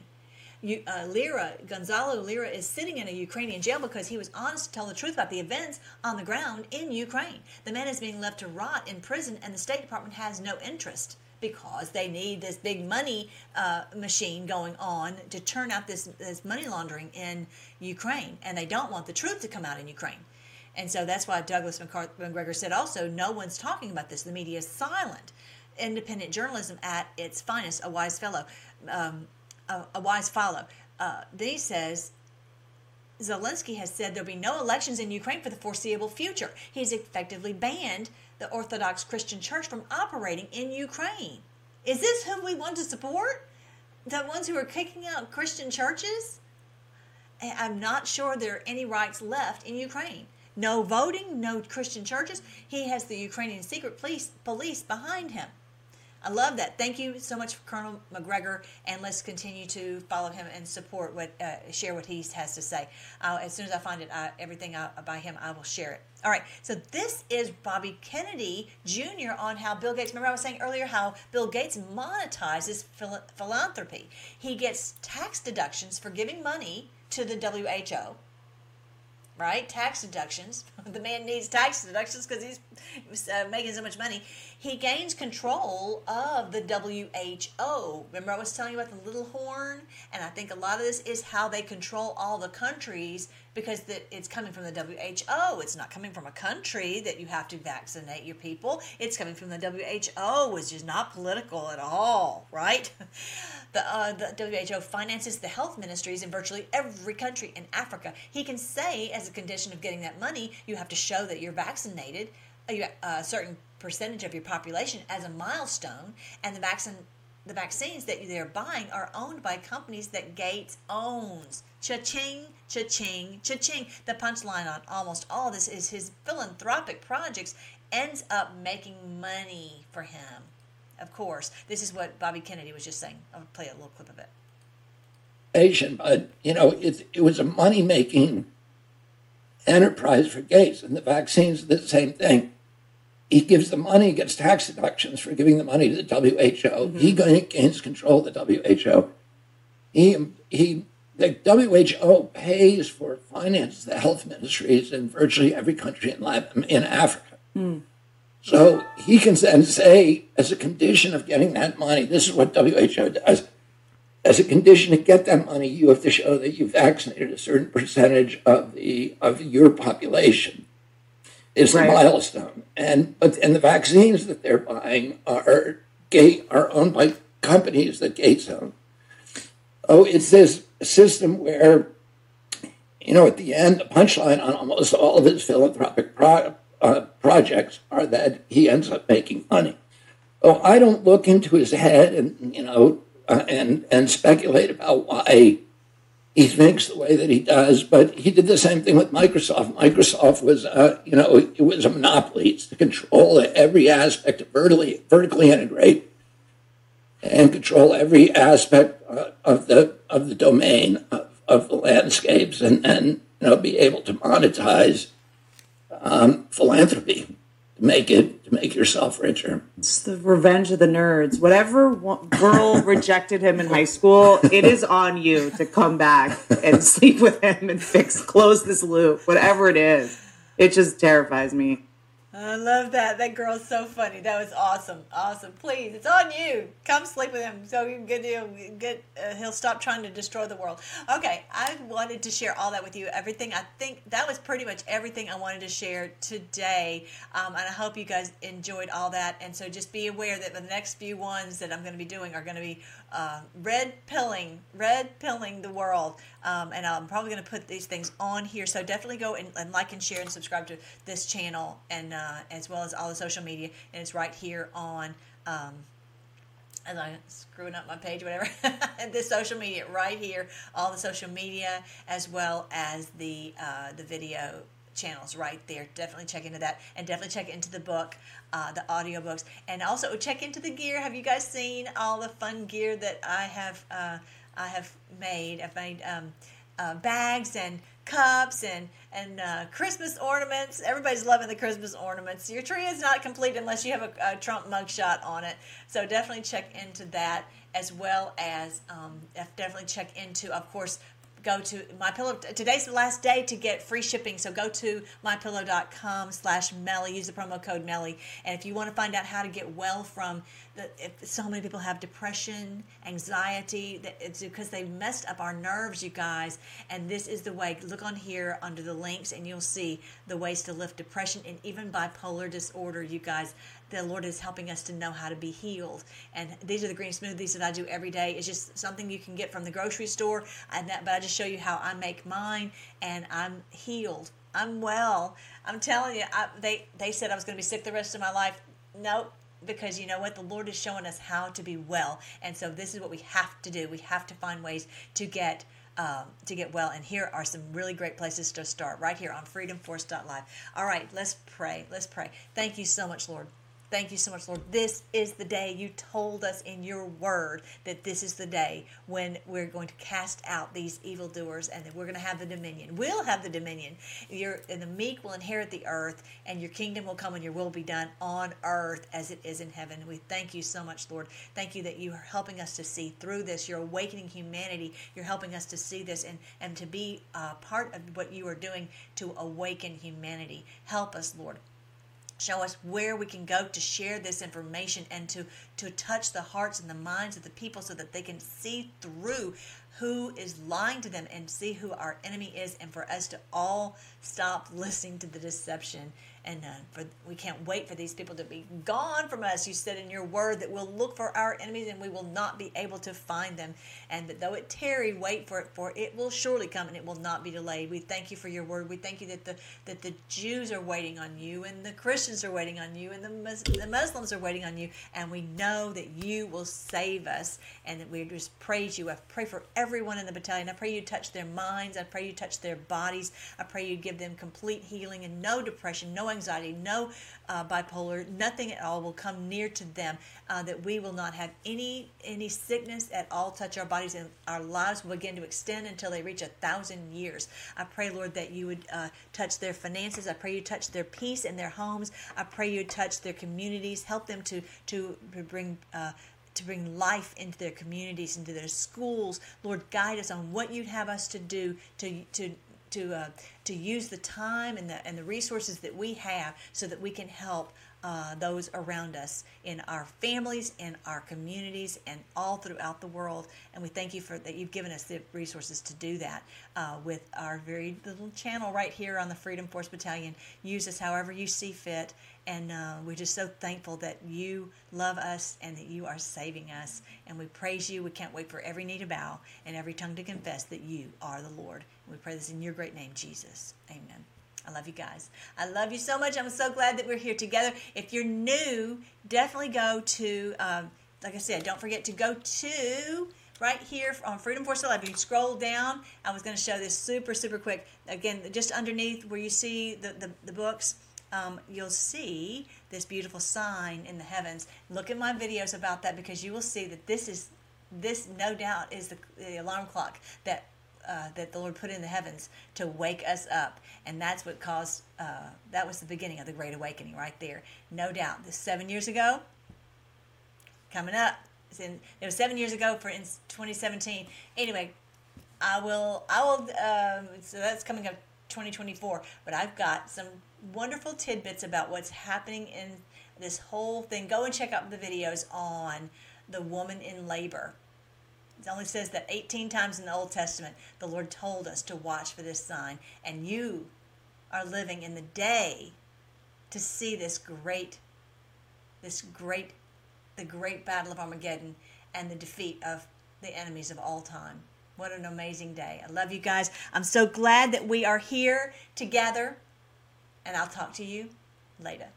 [0.62, 4.66] you, uh, Lira, Gonzalo Lira, is sitting in a Ukrainian jail because he was honest
[4.66, 7.41] to tell the truth about the events on the ground in Ukraine.
[7.64, 10.55] The man is being left to rot in prison, and the State Department has no
[10.64, 16.05] interest because they need this big money uh, machine going on to turn out this,
[16.18, 17.47] this money laundering in
[17.81, 20.18] Ukraine, and they don't want the truth to come out in Ukraine.
[20.77, 24.23] And so that's why Douglas Macgregor said also, no one's talking about this.
[24.23, 25.33] The media is silent.
[25.79, 28.45] Independent journalism at its finest, a wise fellow,
[28.89, 29.27] um,
[29.68, 30.64] a, a, wise follow.
[30.99, 32.12] Uh, then he says,
[33.21, 36.51] Zelensky has said there'll be no elections in Ukraine for the foreseeable future.
[36.71, 41.41] He's effectively banned the Orthodox Christian Church from operating in Ukraine.
[41.85, 43.49] Is this who we want to support?
[44.07, 46.41] The ones who are kicking out Christian churches?
[47.43, 50.27] I'm not sure there are any rights left in Ukraine.
[50.61, 52.43] No voting, no Christian churches.
[52.69, 55.49] He has the Ukrainian secret police, police behind him.
[56.23, 56.77] I love that.
[56.77, 61.31] Thank you so much, Colonel Macgregor, and let's continue to follow him and support what,
[61.41, 62.91] uh, share what he has to say.
[63.23, 66.03] Uh, as soon as I find it, uh, everything by him, I will share it.
[66.27, 66.43] All right.
[66.61, 69.33] So this is Bobby Kennedy Jr.
[69.39, 70.11] on how Bill Gates.
[70.11, 74.11] Remember, I was saying earlier how Bill Gates monetizes phil- philanthropy.
[74.39, 78.17] He gets tax deductions for giving money to the WHO
[79.41, 79.68] right?
[79.68, 80.64] Tax deductions.
[80.86, 84.22] the man needs tax deductions because he's uh, making so much money.
[84.61, 88.05] He gains control of the WHO.
[88.13, 89.81] Remember, I was telling you about the little horn?
[90.13, 93.81] And I think a lot of this is how they control all the countries because
[93.81, 95.61] the, it's coming from the WHO.
[95.61, 98.83] It's not coming from a country that you have to vaccinate your people.
[98.99, 102.93] It's coming from the WHO, which is not political at all, right?
[103.73, 108.13] The, uh, the WHO finances the health ministries in virtually every country in Africa.
[108.33, 111.41] He can say, as a condition of getting that money, you have to show that
[111.41, 112.31] you're vaccinated,
[112.69, 116.14] a, a certain percentage of your population as a milestone,
[116.45, 116.95] and the vaccine
[117.47, 121.62] the vaccines that they're buying are owned by companies that Gates owns.
[121.81, 123.87] Cha-ching, cha-ching, cha-ching.
[124.05, 127.55] The punchline on almost all this is his philanthropic projects
[127.91, 130.43] ends up making money for him.
[131.01, 133.18] Of course, this is what Bobby Kennedy was just saying.
[133.35, 134.28] I'll play a little clip of it.
[135.55, 138.45] Asian, but you know, it, it was a money making
[139.66, 142.53] enterprise for Gates, and the vaccines the same thing
[143.31, 146.68] he gives the money, gets tax deductions for giving the money to the WHO.
[146.68, 146.99] Mm-hmm.
[146.99, 149.11] He gains control of the WHO.
[149.93, 150.16] He,
[150.51, 150.85] he,
[151.16, 156.83] the WHO pays for finances the health ministries in virtually every country in Latin, in
[156.83, 157.39] Africa.
[157.57, 157.83] Mm.
[158.43, 162.55] So he can then say, as a condition of getting that money, this is what
[162.55, 163.47] WHO does.
[164.24, 167.39] As a condition to get that money, you have to show that you vaccinated a
[167.39, 170.66] certain percentage of the of your population
[171.55, 171.86] is right.
[171.86, 172.62] the milestone.
[172.76, 175.80] And but and the vaccines that they're buying are
[176.11, 178.72] gate are owned by companies that Gates own.
[179.88, 181.88] Oh, it's this system where,
[183.01, 187.01] you know, at the end, the punchline on almost all of his philanthropic pro, uh,
[187.20, 189.76] projects are that he ends up making money.
[190.42, 195.07] Oh, I don't look into his head and you know uh, and and speculate about
[195.07, 195.59] why
[196.35, 199.74] he thinks the way that he does, but he did the same thing with Microsoft.
[199.74, 202.51] Microsoft was, uh, you know, it was a monopoly.
[202.51, 206.11] It's to control every aspect, vertically, vertically integrate,
[207.22, 212.85] and control every aspect uh, of the of the domain of, of the landscapes, and
[212.85, 215.09] then you know, be able to monetize
[216.01, 217.37] um, philanthropy
[217.81, 219.62] make it to make yourself richer.
[219.78, 221.40] It's the revenge of the nerds.
[221.40, 226.82] Whatever girl rejected him in high school, it is on you to come back and
[226.84, 229.26] sleep with him and fix close this loop.
[229.26, 230.20] Whatever it is,
[230.59, 231.84] it just terrifies me.
[232.33, 233.18] I love that.
[233.18, 234.20] That girl's so funny.
[234.20, 235.01] That was awesome.
[235.12, 235.51] Awesome.
[235.59, 236.68] Please, it's on you.
[236.85, 240.11] Come sleep with him so you can get, you get uh, he'll stop trying to
[240.11, 240.81] destroy the world.
[241.12, 243.09] Okay, I wanted to share all that with you.
[243.12, 243.53] Everything.
[243.53, 247.07] I think that was pretty much everything I wanted to share today.
[247.35, 249.37] Um, and I hope you guys enjoyed all that.
[249.41, 252.05] And so just be aware that the next few ones that I'm going to be
[252.05, 252.81] doing are going to be
[253.13, 256.21] uh, red pilling, red pilling the world.
[256.45, 258.67] Um, and I'm probably going to put these things on here.
[258.67, 262.39] So definitely go and, and like and share and subscribe to this channel and uh,
[262.51, 263.71] as well as all the social media.
[263.93, 265.15] And it's right here on.
[265.47, 265.75] Um,
[266.87, 268.49] as I'm screwing up my page, whatever.
[269.13, 274.03] the social media right here, all the social media, as well as the uh, the
[274.03, 274.63] video
[274.95, 275.88] channels right there.
[275.95, 278.16] Definitely check into that, and definitely check into the book,
[278.53, 281.01] uh, the audiobooks, and also check into the gear.
[281.01, 283.84] Have you guys seen all the fun gear that I have?
[283.91, 284.18] Uh,
[284.57, 285.61] I have made.
[285.61, 286.32] I've made um,
[286.78, 290.82] uh, bags and cups and and uh, Christmas ornaments.
[290.84, 292.51] Everybody's loving the Christmas ornaments.
[292.51, 295.57] Your tree is not complete unless you have a, a Trump mugshot on it.
[295.88, 299.20] So definitely check into that as well as um,
[299.57, 300.99] definitely check into, of course,
[301.43, 302.34] go to my pillow.
[302.55, 307.16] Today's the last day to get free shipping so go to mypillow.com slash melly.
[307.16, 308.18] Use the promo code melly.
[308.45, 310.43] And if you want to find out how to get well from
[310.76, 315.53] the if so many people have depression anxiety that it's because they messed up our
[315.53, 316.59] nerves you guys.
[316.91, 320.36] And this is the way look on here under the links and you'll see the
[320.36, 323.55] ways to lift depression and even bipolar disorder you guys
[323.91, 326.05] the Lord is helping us to know how to be healed.
[326.34, 328.34] And these are the green smoothies that I do every day.
[328.36, 330.45] It's just something you can get from the grocery store.
[330.72, 332.72] And that, but I just show you how I make mine,
[333.03, 334.30] and I'm healed.
[334.55, 335.36] I'm well.
[335.64, 338.14] I'm telling you, I, they they said I was going to be sick the rest
[338.14, 338.61] of my life.
[338.97, 339.32] Nope.
[339.66, 340.34] Because you know what?
[340.34, 342.18] The Lord is showing us how to be well.
[342.41, 343.88] And so this is what we have to do.
[343.88, 345.66] We have to find ways to get
[345.99, 346.91] um, to get well.
[346.91, 350.43] And here are some really great places to start right here on freedomforce.live.
[350.76, 351.86] All right, let's pray.
[351.91, 352.30] Let's pray.
[352.55, 353.49] Thank you so much, Lord.
[353.91, 354.61] Thank you so much, Lord.
[354.70, 358.86] This is the day you told us in your word that this is the day
[359.07, 362.47] when we're going to cast out these evildoers and that we're going to have the
[362.47, 362.95] dominion.
[362.95, 363.97] We'll have the dominion.
[364.28, 367.53] You're, and the meek will inherit the earth, and your kingdom will come and your
[367.53, 370.07] will be done on earth as it is in heaven.
[370.07, 371.26] We thank you so much, Lord.
[371.57, 373.68] Thank you that you are helping us to see through this.
[373.68, 374.95] You're awakening humanity.
[375.16, 378.47] You're helping us to see this and, and to be uh, part of what you
[378.47, 378.86] are doing
[379.16, 380.64] to awaken humanity.
[380.84, 381.57] Help us, Lord
[382.41, 385.45] show us where we can go to share this information and to
[385.76, 388.91] to touch the hearts and the minds of the people so that they can see
[389.01, 389.55] through
[389.99, 393.38] who is lying to them and see who our enemy is and for us to
[393.53, 396.12] all stop listening to the deception
[396.45, 399.68] and uh, for we can't wait for these people to be gone from us.
[399.68, 402.59] You said in your word that we'll look for our enemies and we will not
[402.59, 403.74] be able to find them.
[404.09, 407.05] And that though it tarry wait for it for it will surely come and it
[407.05, 407.91] will not be delayed.
[407.91, 408.88] We thank you for your word.
[408.88, 412.43] We thank you that the that the jews are waiting on you and the christians
[412.45, 414.88] are waiting on you and the, the muslims are waiting on you.
[415.14, 419.11] And we know that you will save us and that we just praise you.
[419.11, 420.70] I pray for everyone in the battalion.
[420.70, 421.99] I pray you touch their minds.
[421.99, 423.32] I pray you touch their bodies.
[423.59, 427.11] I pray you give them complete healing and no depression no anxiety, no
[427.49, 430.16] uh, bipolar, nothing at all will come near to them.
[430.49, 434.28] Uh, that we will not have any any sickness at all touch our bodies, and
[434.49, 437.49] our lives will begin to extend until they reach a thousand years.
[437.76, 440.26] I pray, Lord, that you would uh, touch their finances.
[440.26, 442.12] I pray you touch their peace in their homes.
[442.37, 444.03] I pray you touch their communities.
[444.03, 445.16] Help them to to
[445.49, 446.12] bring uh,
[446.55, 449.41] to bring life into their communities, into their schools.
[449.62, 452.51] Lord, guide us on what you'd have us to do to to
[452.91, 453.28] to uh,
[453.64, 457.11] to use the time and the and the resources that we have so that we
[457.11, 457.72] can help
[458.03, 463.49] uh, those around us in our families, in our communities, and all throughout the world.
[463.74, 466.43] And we thank you for that you've given us the resources to do that
[466.76, 470.34] uh, with our very little channel right here on the Freedom Force Battalion.
[470.62, 472.14] Use us however you see fit.
[472.47, 476.70] And uh, we're just so thankful that you love us and that you are saving
[476.70, 477.03] us.
[477.26, 478.03] And we praise you.
[478.03, 481.12] We can't wait for every knee to bow and every tongue to confess that you
[481.20, 481.84] are the Lord.
[482.11, 483.75] We pray this in your great name, Jesus.
[483.91, 484.25] Amen.
[484.67, 485.31] I love you guys.
[485.57, 486.37] I love you so much.
[486.37, 487.75] I'm so glad that we're here together.
[487.95, 490.91] If you're new, definitely go to, um,
[491.23, 493.29] like I said, don't forget to go to
[493.61, 495.09] right here on Freedom Force 11.
[495.09, 496.01] You scroll down.
[496.25, 497.87] I was going to show this super, super quick.
[498.09, 500.97] Again, just underneath where you see the, the, the books,
[501.33, 504.67] um, you'll see this beautiful sign in the heavens.
[504.91, 507.51] Look at my videos about that because you will see that this is,
[507.93, 510.65] this no doubt is the, the alarm clock that
[511.09, 513.80] uh, that the Lord put in the heavens to wake us up.
[514.07, 517.62] And that's what caused, uh, that was the beginning of the Great Awakening right there.
[517.90, 518.44] No doubt.
[518.44, 519.40] This seven years ago,
[520.92, 521.34] coming up,
[521.78, 524.26] in, it was seven years ago for in 2017.
[524.57, 524.90] Anyway,
[525.61, 528.14] I will, I will, um, so that's coming up
[528.48, 529.22] 2024.
[529.44, 530.26] But I've got some
[530.72, 532.90] wonderful tidbits about what's happening in
[533.38, 534.26] this whole thing.
[534.26, 536.11] Go and check out the videos on
[536.48, 537.74] the woman in labor
[538.61, 541.97] it only says that 18 times in the Old Testament the Lord told us to
[541.97, 542.99] watch for this sign.
[543.25, 543.87] And you
[544.53, 545.93] are living in the day
[546.71, 547.99] to see this great,
[549.03, 549.71] this great,
[550.37, 551.75] the great battle of Armageddon
[552.15, 553.07] and the defeat of
[553.41, 554.61] the enemies of all time.
[554.97, 556.03] What an amazing day.
[556.07, 556.70] I love you guys.
[556.93, 559.57] I'm so glad that we are here together.
[560.45, 561.31] And I'll talk to you
[561.78, 562.09] later.